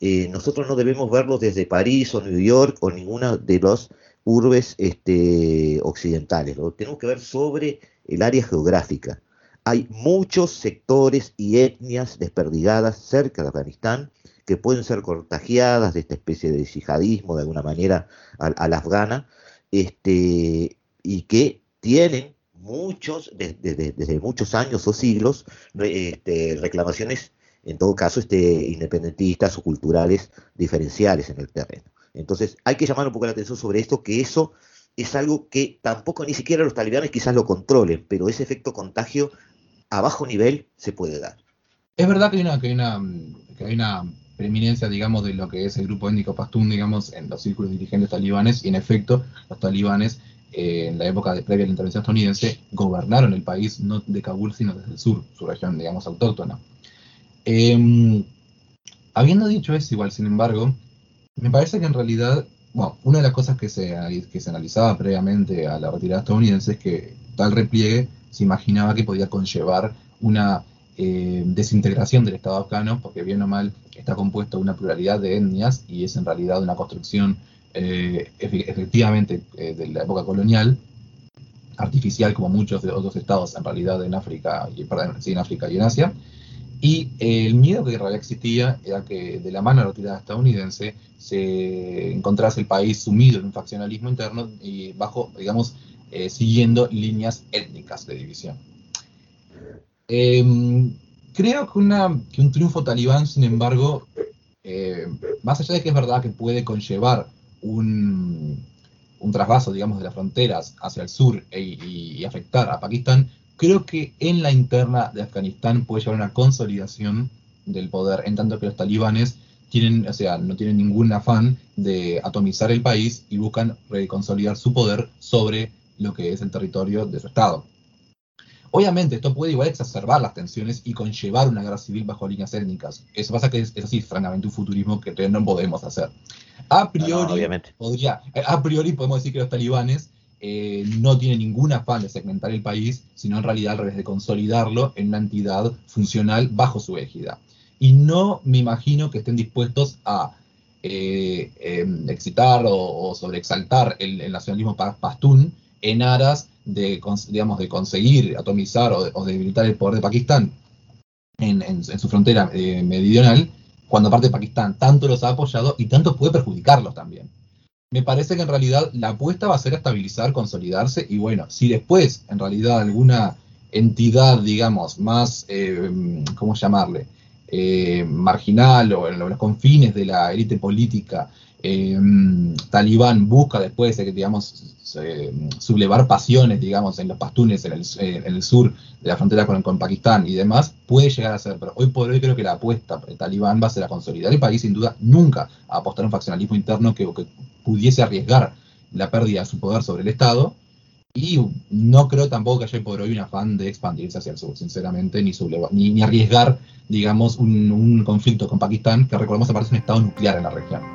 [0.00, 3.90] eh, nosotros no debemos verlo desde París o New York o ninguna de los
[4.24, 9.20] urbes este, occidentales, lo tenemos que ver sobre el área geográfica.
[9.64, 14.10] Hay muchos sectores y etnias desperdigadas cerca de Afganistán
[14.44, 19.28] que pueden ser contagiadas de esta especie de yihadismo de alguna manera a, la afgana,
[19.70, 25.44] este, y que tienen muchos, desde muchos años o siglos,
[25.78, 27.32] este, reclamaciones,
[27.64, 31.84] en todo caso, este, independentistas o culturales diferenciales en el terreno.
[32.14, 34.52] Entonces hay que llamar un poco la atención sobre esto, que eso
[34.96, 39.32] es algo que tampoco ni siquiera los talibanes quizás lo controlen, pero ese efecto contagio
[39.90, 41.36] a bajo nivel se puede dar.
[41.96, 43.02] Es verdad que hay una, que hay una,
[43.56, 44.04] que hay una
[44.36, 48.10] preeminencia, digamos, de lo que es el grupo étnico pastún, digamos, en los círculos dirigentes
[48.10, 50.20] talibanes, y en efecto, los talibanes,
[50.52, 54.22] eh, en la época de, previa a la intervención estadounidense, gobernaron el país, no de
[54.22, 56.58] Kabul, sino desde el sur, su región, digamos, autóctona.
[57.44, 58.24] Em,
[59.14, 60.74] habiendo dicho eso, igual, sin embargo,
[61.36, 63.96] me parece que en realidad, bueno, una de las cosas que se,
[64.32, 69.04] que se analizaba previamente a la retirada estadounidense es que tal repliegue se imaginaba que
[69.04, 70.64] podía conllevar una
[70.96, 75.36] eh, desintegración del Estado afgano, porque bien o mal está compuesto de una pluralidad de
[75.36, 77.36] etnias y es en realidad una construcción
[77.74, 80.78] eh, efectivamente eh, de la época colonial,
[81.78, 84.82] artificial como muchos de otros estados en realidad en África, y,
[85.32, 86.12] en África y en Asia,
[86.80, 90.18] y el miedo que en realidad existía era que de la mano de la retirada
[90.18, 95.74] estadounidense se encontrase el país sumido en un faccionalismo interno y bajo, digamos,
[96.28, 98.73] siguiendo líneas étnicas de división.
[100.08, 100.92] Em,
[101.32, 104.06] creo que, una, que, un triunfo talibán, sin embargo,
[104.62, 105.06] eh,
[105.42, 107.26] más allá de que es verdad que puede conllevar
[107.62, 108.58] un,
[109.20, 113.86] un trasvaso, digamos, de las fronteras hacia el sur e, y afectar a Pakistán, creo
[113.86, 117.30] que en la interna de Afganistán puede llevar una consolidación
[117.66, 119.36] del poder, en tanto que los talibanes
[119.70, 124.72] tienen, o sea, no tienen ningún afán de atomizar el país y buscan reconsolidar su
[124.72, 127.64] poder sobre lo que es el territorio de su estado.
[128.76, 133.04] Obviamente, esto puede igual exacerbar las tensiones y conllevar una guerra civil bajo líneas étnicas.
[133.14, 136.10] Eso pasa que es, así, francamente, un futurismo que no podemos hacer.
[136.68, 137.46] A priori,
[137.78, 140.10] podría, a priori podemos decir que los talibanes
[140.40, 144.02] eh, no tiene ningún afán de segmentar el país, sino en realidad al revés de
[144.02, 147.38] consolidarlo en una entidad funcional bajo su égida.
[147.78, 150.32] Y no me imagino que estén dispuestos a
[150.82, 158.92] eh, em, excitar o, sobreexaltar el, nacionalismo pastún en aras de, digamos, de conseguir atomizar
[158.92, 160.52] o, debilitar el poder de Pakistán
[161.38, 163.50] en, su frontera eh, meridional
[163.88, 167.28] cuando aparte Pakistán tanto los ha apoyado y tanto puede perjudicarlos también.
[167.90, 171.46] Me parece que en realidad la apuesta va a ser a estabilizar, consolidarse y bueno,
[171.48, 173.36] si después en realidad alguna
[173.70, 177.06] entidad, digamos, más, eh, ¿cómo llamarle?
[177.46, 181.30] Eh, marginal o en los confines de la élite política
[181.66, 181.98] eh,
[182.68, 184.76] talibán busca después, de digamos,
[185.58, 190.34] sublevar pasiones, digamos, en los pastunes, en el, sur de la frontera con, Pakistán y
[190.34, 193.62] demás, puede llegar a ser, pero hoy por hoy creo que la apuesta el talibán
[193.62, 196.94] va a ser a consolidar el país, sin duda, nunca a apostar un faccionalismo interno
[196.94, 197.08] que,
[197.64, 198.52] pudiese arriesgar
[198.92, 200.54] la pérdida de su poder sobre el Estado,
[201.14, 201.40] y
[201.70, 205.22] no creo tampoco que haya por hoy un afán de expandirse hacia el sur, sinceramente,
[205.22, 205.32] ni,
[205.70, 206.58] ni, ni arriesgar,
[206.90, 210.93] digamos, un, un, conflicto con Pakistán, que recordemos aparece un estado nuclear en la región.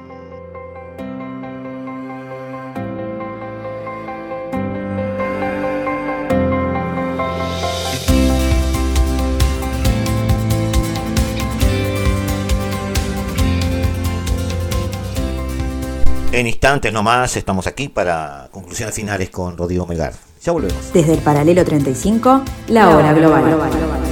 [16.40, 20.14] En instantes nomás estamos aquí para conclusiones finales con Rodrigo Melgar.
[20.42, 20.94] Ya volvemos.
[20.94, 24.09] Desde el paralelo 35, la hora global.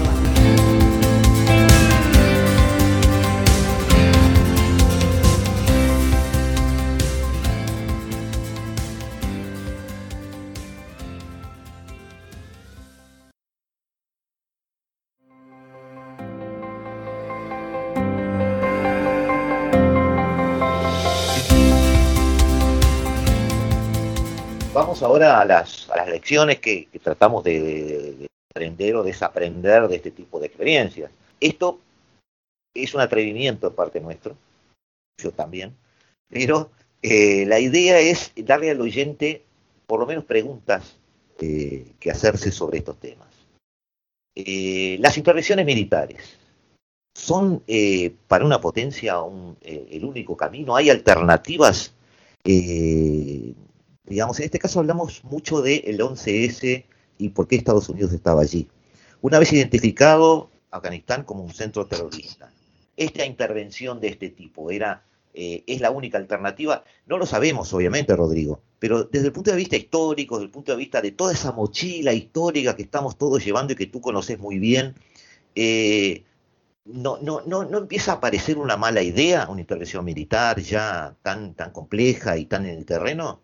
[25.27, 30.47] A las, a las lecciones que, tratamos de, aprender o desaprender de este tipo de
[30.47, 31.11] experiencias.
[31.39, 31.79] Esto
[32.73, 34.35] es un atrevimiento de parte nuestro,
[35.21, 35.75] yo también,
[36.29, 36.71] pero
[37.01, 39.43] eh, la idea es darle al oyente
[39.85, 40.97] por lo menos preguntas
[41.39, 43.27] eh, que hacerse sobre estos temas.
[44.35, 46.37] Eh, las intervenciones militares
[47.15, 47.63] son
[48.27, 49.15] para una potencia
[49.63, 50.75] el único camino.
[50.75, 51.93] Hay alternativas
[54.07, 56.85] Digamos, en este caso hablamos mucho del 11S
[57.17, 58.67] y por qué Estados Unidos estaba allí.
[59.21, 62.51] Una vez identificado Afganistán como un centro terrorista,
[62.95, 65.03] esta intervención de este tipo era,
[65.33, 66.83] eh, es la única alternativa.
[67.05, 70.71] No lo sabemos, obviamente, Rodrigo, pero desde el punto de vista histórico, desde el punto
[70.71, 74.39] de vista de toda esa mochila histórica que estamos todos llevando y que tú conoces
[74.39, 74.95] muy bien,
[75.55, 76.23] eh,
[76.85, 81.53] no, no, no, no, empieza a aparecer una mala idea, una intervención militar ya tan,
[81.55, 83.41] tan compleja y tan en el terreno?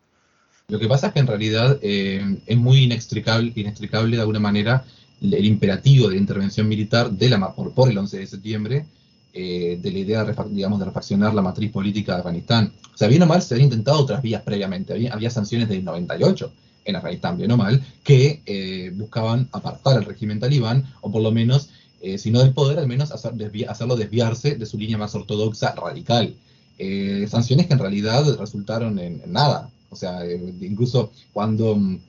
[0.70, 4.86] Lo que pasa es que en realidad eh, es muy inextricable, inextricable de alguna manera
[5.22, 8.86] el, imperativo de intervención militar de la, por, por el 11 de septiembre
[9.34, 12.72] eh, de la idea de, digamos, de refaccionar la matriz política de Afganistán.
[12.94, 14.94] O sea, bien o mal se habían intentado otras vías previamente.
[15.12, 16.54] Había, sanciones del 98
[16.86, 21.32] en Afganistán, bien o mal, que eh, buscaban apartar al régimen talibán o por lo
[21.32, 21.70] menos,
[22.18, 23.32] si no del poder, al menos hacer,
[23.70, 26.36] hacerlo desviarse de su línea más ortodoxa radical.
[27.30, 29.70] sanciones que en realidad resultaron en nada.
[29.94, 32.00] O sea, eh, incluso cuando mm,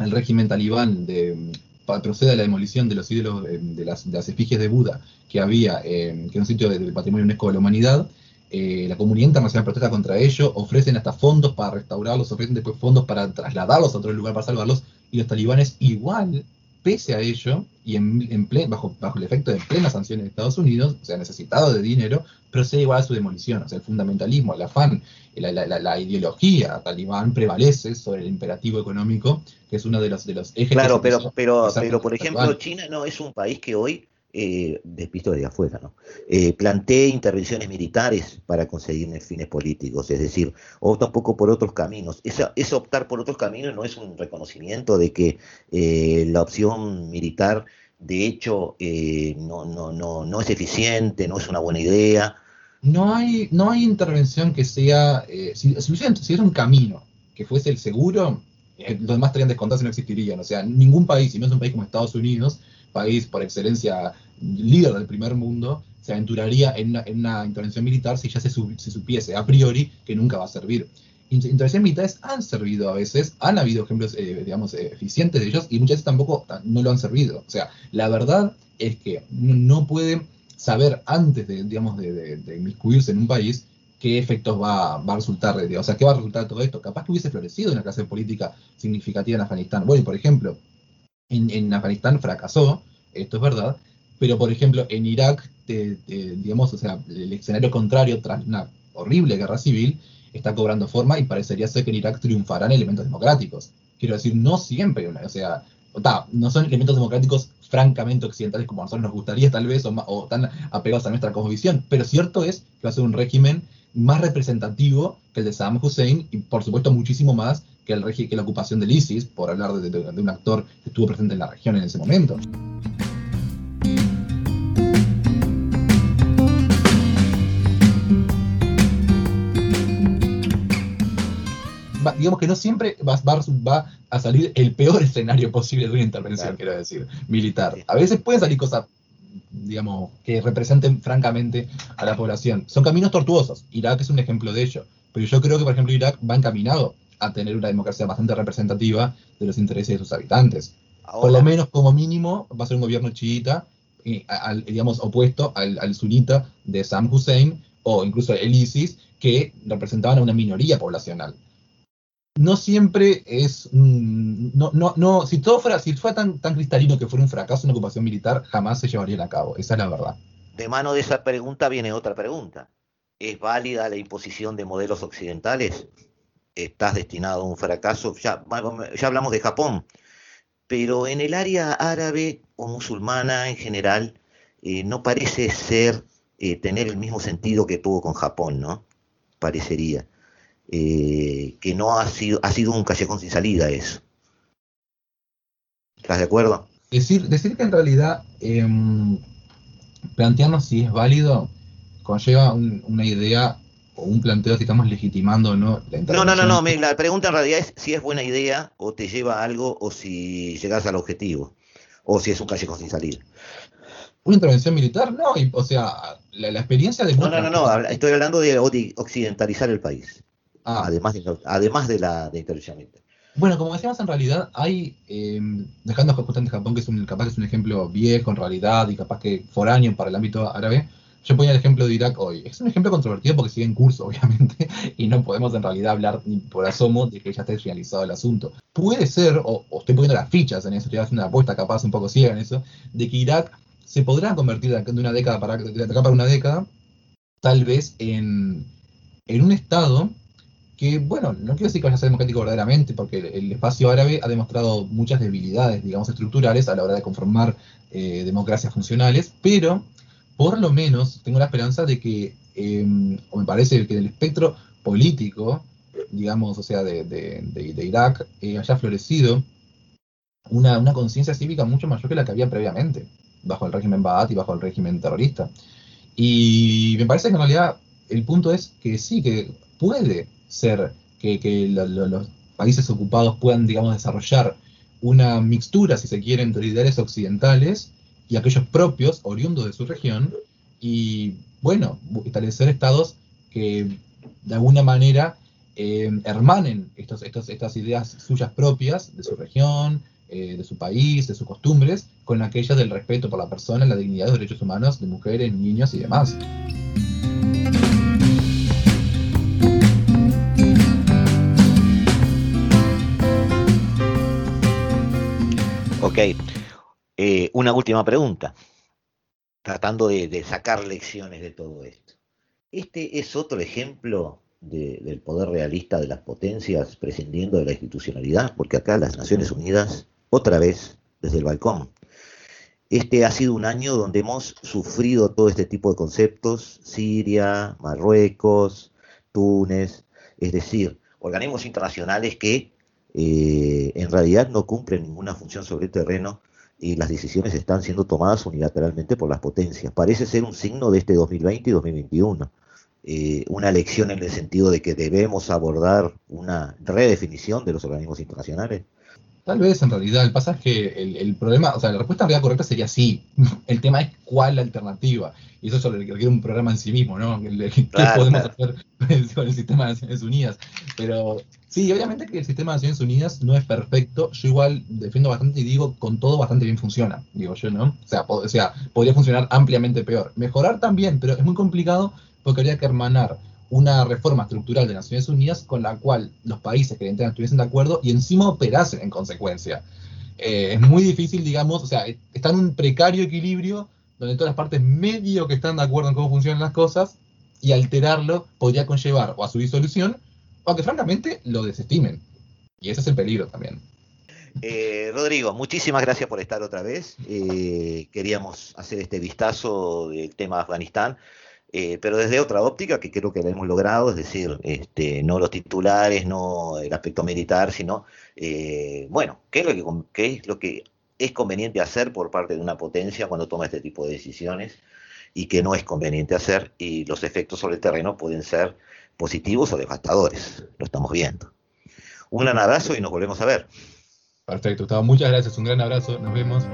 [0.00, 4.06] el régimen talibán de, mm, procede a la demolición de los ídolos, eh, de, las,
[4.28, 7.58] efigies de Buda que había, eh, que era un sitio de, patrimonio UNESCO de la
[7.60, 8.08] humanidad,
[8.50, 13.30] la comunidad internacional protesta contra ello, ofrecen hasta fondos para restaurarlos, ofrecen después fondos para
[13.30, 16.44] trasladarlos a otro lugar para salvarlos, y los talibanes igual
[16.82, 20.96] pese a ello, y en, bajo, bajo el efecto de plenas sanciones de Estados Unidos,
[21.00, 23.62] o sea, necesitado de dinero, procede igual a su demolición.
[23.62, 25.02] O sea, el fundamentalismo, el afán,
[25.36, 30.34] la, la, ideología talibán prevalece sobre el imperativo económico, que es uno de los, de
[30.34, 30.72] los ejes.
[30.72, 35.30] Claro, pero, pero, pero por ejemplo, China no es un país que hoy eh, visto
[35.30, 35.94] desde afuera, ¿no?
[36.28, 41.72] Eh, plantee intervenciones militares para conseguir fines políticos, es decir, opta un poco por otros
[41.72, 42.20] caminos.
[42.24, 45.38] Ese, optar por otros caminos no es un reconocimiento de que
[45.72, 47.64] eh, la opción militar,
[47.98, 52.36] de hecho, eh, no, no, no, no es eficiente, no es una buena idea.
[52.82, 55.24] No hay, no hay intervención que sea,
[55.54, 57.02] si, si, si hubiera un camino
[57.34, 58.40] que fuese el seguro,
[58.78, 60.38] los demás estarían descontados y no existirían.
[60.38, 62.60] O sea, ningún país, si no es un país como Estados Unidos,
[62.98, 68.40] país por excelencia líder del primer mundo, se aventuraría en una, intervención militar si ya
[68.40, 70.88] se, supiese a priori que nunca va a servir.
[71.30, 75.66] Intervenciones militares han servido a veces, han habido ejemplos, eh, digamos, eh, eficientes de ellos
[75.68, 77.44] y muchas veces tampoco no lo han servido.
[77.46, 80.22] O sea, la verdad es que no puede
[80.56, 83.66] saber antes de, digamos, de, inmiscuirse en un país
[84.00, 86.80] qué efectos va, a resultar, o sea, qué va a resultar todo esto.
[86.80, 89.84] Capaz que hubiese florecido una clase política significativa en Afganistán.
[89.86, 90.56] Bueno, por ejemplo,
[91.28, 92.82] en, Afganistán fracasó,
[93.12, 93.76] esto es verdad,
[94.18, 99.58] pero por ejemplo en Irak, digamos, o sea, el escenario contrario tras una horrible guerra
[99.58, 99.98] civil
[100.32, 103.70] está cobrando forma y parecería ser que en Irak triunfarán elementos democráticos.
[103.98, 105.64] Quiero decir, no siempre, o sea,
[106.32, 110.48] no son elementos democráticos francamente occidentales como a nosotros nos gustaría tal vez, o, tan
[110.70, 113.62] apegados a nuestra cosmovisión, pero cierto es que va a ser un régimen
[113.94, 118.36] más representativo que el de Saddam Hussein y por supuesto muchísimo más que, el que
[118.36, 121.74] la ocupación del ISIS, por hablar de un actor que estuvo presente en la región
[121.76, 122.38] en ese momento.
[132.16, 136.56] digamos que no siempre va, va, a salir el peor escenario posible de una intervención,
[136.56, 137.76] quiero decir, militar.
[137.86, 138.86] A veces pueden salir cosas,
[139.50, 142.64] digamos, que representen francamente a la población.
[142.66, 143.64] Son caminos tortuosos.
[143.70, 144.86] Irak es un ejemplo de ello.
[145.12, 149.14] Pero yo creo que, por ejemplo, Irak va encaminado a tener una democracia bastante representativa
[149.38, 150.74] de los intereses de sus habitantes.
[151.10, 153.66] Por lo menos, como mínimo, va a ser un gobierno chiita,
[154.66, 160.22] digamos, opuesto al, al sunita de Sam Hussein o incluso el ISIS, que representaban a
[160.22, 161.34] una minoría poblacional
[162.38, 163.68] no siempre es.
[163.72, 167.66] no, no, no, si todo fuera, si fuera tan, tan cristalino que fuera un fracaso
[167.66, 169.56] una ocupación militar, jamás se llevaría a cabo.
[169.56, 170.16] Esa es la verdad.
[170.56, 172.70] De mano de esa pregunta viene otra pregunta.
[173.18, 175.88] ¿Es válida la imposición de modelos occidentales?
[176.58, 178.16] ¿Estás destinado a un fracaso?
[178.16, 178.44] Ya,
[178.96, 179.86] ya hablamos de Japón,
[180.66, 184.20] pero en el área árabe o musulmana en general
[184.62, 186.04] eh, no parece ser
[186.38, 188.84] eh, tener el mismo sentido que tuvo con Japón, ¿no?
[189.38, 190.08] Parecería.
[190.70, 194.00] Eh, que no ha sido, ha sido un callejón sin salida eso.
[195.96, 196.66] ¿Estás de acuerdo?
[196.90, 199.16] Decir, decir que en realidad em,
[200.16, 201.48] plantearnos si es válido
[202.02, 203.60] conlleva una idea
[203.98, 207.28] o un planteo si estamos legitimando o no la No, no, no, no, la pregunta
[207.28, 210.86] en realidad es si es buena idea o te lleva a algo o si llegas
[210.86, 211.54] al objetivo
[212.04, 213.18] o si es un callejón sin salida.
[214.22, 215.12] ¿Una intervención militar?
[215.12, 217.14] No, o sea, la, experiencia de...
[217.16, 218.58] No, no, no, no, estoy hablando de
[218.96, 220.22] occidentalizar el país.
[220.64, 220.82] Ah.
[220.84, 222.44] además, de, además de la de
[223.36, 227.30] Bueno, como decíamos, en realidad hay, em, dejando justamente Japón, que es un, capaz que
[227.30, 230.86] es un ejemplo viejo en realidad y capaz que foráneo para el ámbito árabe,
[231.24, 232.42] yo ponía el ejemplo de Irak hoy.
[232.44, 236.20] Es un ejemplo controvertido porque sigue en curso, obviamente, y no podemos en realidad hablar
[236.24, 238.52] ni por asomo de que ya esté finalizado el asunto.
[238.72, 241.90] Puede ser, o, estoy poniendo las fichas en eso, estoy haciendo una apuesta capaz un
[241.90, 242.62] poco ciega en eso,
[242.92, 243.50] de que Irak
[243.84, 246.66] se podrá convertir de una década para, de acá para una década,
[247.40, 248.66] tal vez en,
[249.26, 250.10] en un estado
[250.78, 254.20] que, bueno, no quiero decir que vaya a ser democrático verdaderamente, porque el, espacio árabe
[254.22, 257.56] ha demostrado muchas debilidades, digamos, estructurales a la hora de conformar
[257.90, 259.82] eh, democracias funcionales, pero
[260.38, 264.06] por lo menos tengo la esperanza de que, em, o me parece que en el
[264.06, 265.64] espectro político,
[266.12, 267.44] digamos, o sea, de,
[267.84, 269.42] Irak, eh, haya florecido
[270.50, 273.08] una, una conciencia cívica mucho mayor que la que había previamente,
[273.42, 275.50] bajo el régimen Baath y bajo el régimen terrorista.
[276.14, 277.76] Y me parece que en realidad
[278.08, 284.56] el punto es que sí, que puede ser que, los países ocupados puedan, digamos, desarrollar
[285.00, 287.90] una mixtura, si se quiere, entre ideales occidentales
[288.28, 290.34] y aquellos propios, oriundos de su región,
[290.80, 293.14] y, bueno, establecer estados
[293.50, 293.88] que
[294.42, 295.36] de alguna manera
[295.76, 301.26] eh, hermanen estos, estos, estas ideas suyas propias de su región, eh, de su país,
[301.26, 304.60] de sus costumbres, con aquellas del respeto por la persona, la dignidad de los derechos
[304.60, 306.36] humanos de mujeres, niños y demás.
[316.02, 316.57] Ok.
[317.20, 318.54] Eh, una última pregunta,
[319.62, 322.14] tratando de, sacar lecciones de todo esto.
[322.70, 328.76] Este es otro ejemplo del poder realista de las potencias prescindiendo de la institucionalidad, porque
[328.76, 331.90] acá las Naciones Unidas, otra vez, desde el balcón.
[332.88, 338.92] Este ha sido un año donde hemos sufrido todo este tipo de conceptos, Siria, Marruecos,
[339.32, 340.04] Túnez,
[340.38, 342.70] es decir, organismos internacionales que
[343.14, 346.40] eh, en realidad no cumplen ninguna función sobre el terreno
[346.78, 349.92] y las decisiones están siendo tomadas unilateralmente por las potencias.
[349.92, 352.50] Parece ser un signo de este 2020 y 2021.
[353.04, 358.20] Eh, una lección en el sentido de que debemos abordar una redefinición de los organismos
[358.20, 358.82] internacionales.
[359.48, 362.28] Tal vez en realidad, el pasa es que el, problema, o sea, la respuesta en
[362.28, 363.22] realidad correcta sería sí.
[363.66, 365.32] El tema es cuál la alternativa.
[365.62, 367.40] Y eso sobre requiere un programa en sí mismo, ¿no?
[367.40, 368.74] ¿Qué podemos hacer
[369.34, 370.58] con el sistema de Naciones Unidas?
[370.98, 374.30] Pero sí, obviamente que el sistema de Naciones Unidas no es perfecto.
[374.32, 377.84] Yo igual defiendo bastante y digo, con todo bastante bien funciona, digo yo, ¿no?
[377.84, 380.30] O sea, o sea podría funcionar ampliamente peor.
[380.36, 383.38] Mejorar también, pero es muy complicado porque habría que hermanar
[383.70, 387.64] una reforma estructural de Naciones Unidas con la cual los países que entran estuviesen de
[387.64, 389.82] acuerdo y encima operasen en consecuencia.
[390.38, 393.88] Eh, es muy difícil, digamos, o sea, está en un precario equilibrio
[394.18, 397.16] donde todas las partes medio que están de acuerdo en cómo funcionan las cosas
[397.60, 400.16] y alterarlo podría conllevar o a su disolución
[400.64, 402.20] o a que francamente lo desestimen.
[402.80, 403.80] Y ese es el peligro también.
[404.62, 407.16] Eh, Rodrigo, muchísimas gracias por estar otra vez.
[407.28, 411.16] Eh, queríamos hacer este vistazo del tema Afganistán,
[411.72, 415.38] eh, pero desde otra óptica que creo que lo hemos logrado, es decir, este, no
[415.38, 418.06] los titulares, no el aspecto militar, sino,
[419.10, 420.84] bueno, ¿qué es, lo que, qué es lo que
[421.18, 424.78] es conveniente hacer por parte de una potencia cuando toma este tipo de decisiones
[425.34, 428.76] y que no es conveniente hacer y los efectos sobre el terreno pueden ser
[429.16, 430.64] positivos o devastadores.
[430.78, 431.52] Lo estamos viendo.
[432.30, 433.66] Un gran abrazo y nos volvemos a ver.
[434.44, 435.02] Perfecto, Gustavo.
[435.02, 435.58] Muchas gracias.
[435.58, 436.18] Un gran abrazo.
[436.18, 436.64] Nos vemos.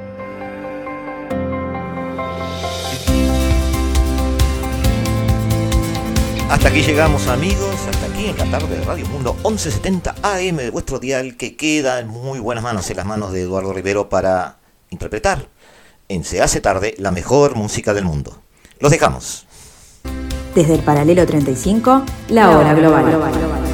[6.51, 10.71] Hasta aquí llegamos amigos, hasta aquí en la tarde de Radio Mundo 1170 AM de
[10.71, 14.59] vuestro dial que queda en muy buenas manos, en las manos de Eduardo Rivero para
[14.91, 15.49] interpretar
[16.09, 18.43] en Se hace tarde la mejor música del mundo.
[18.79, 19.47] Los dejamos.
[20.55, 23.74] Desde el paralelo 35, la hora global.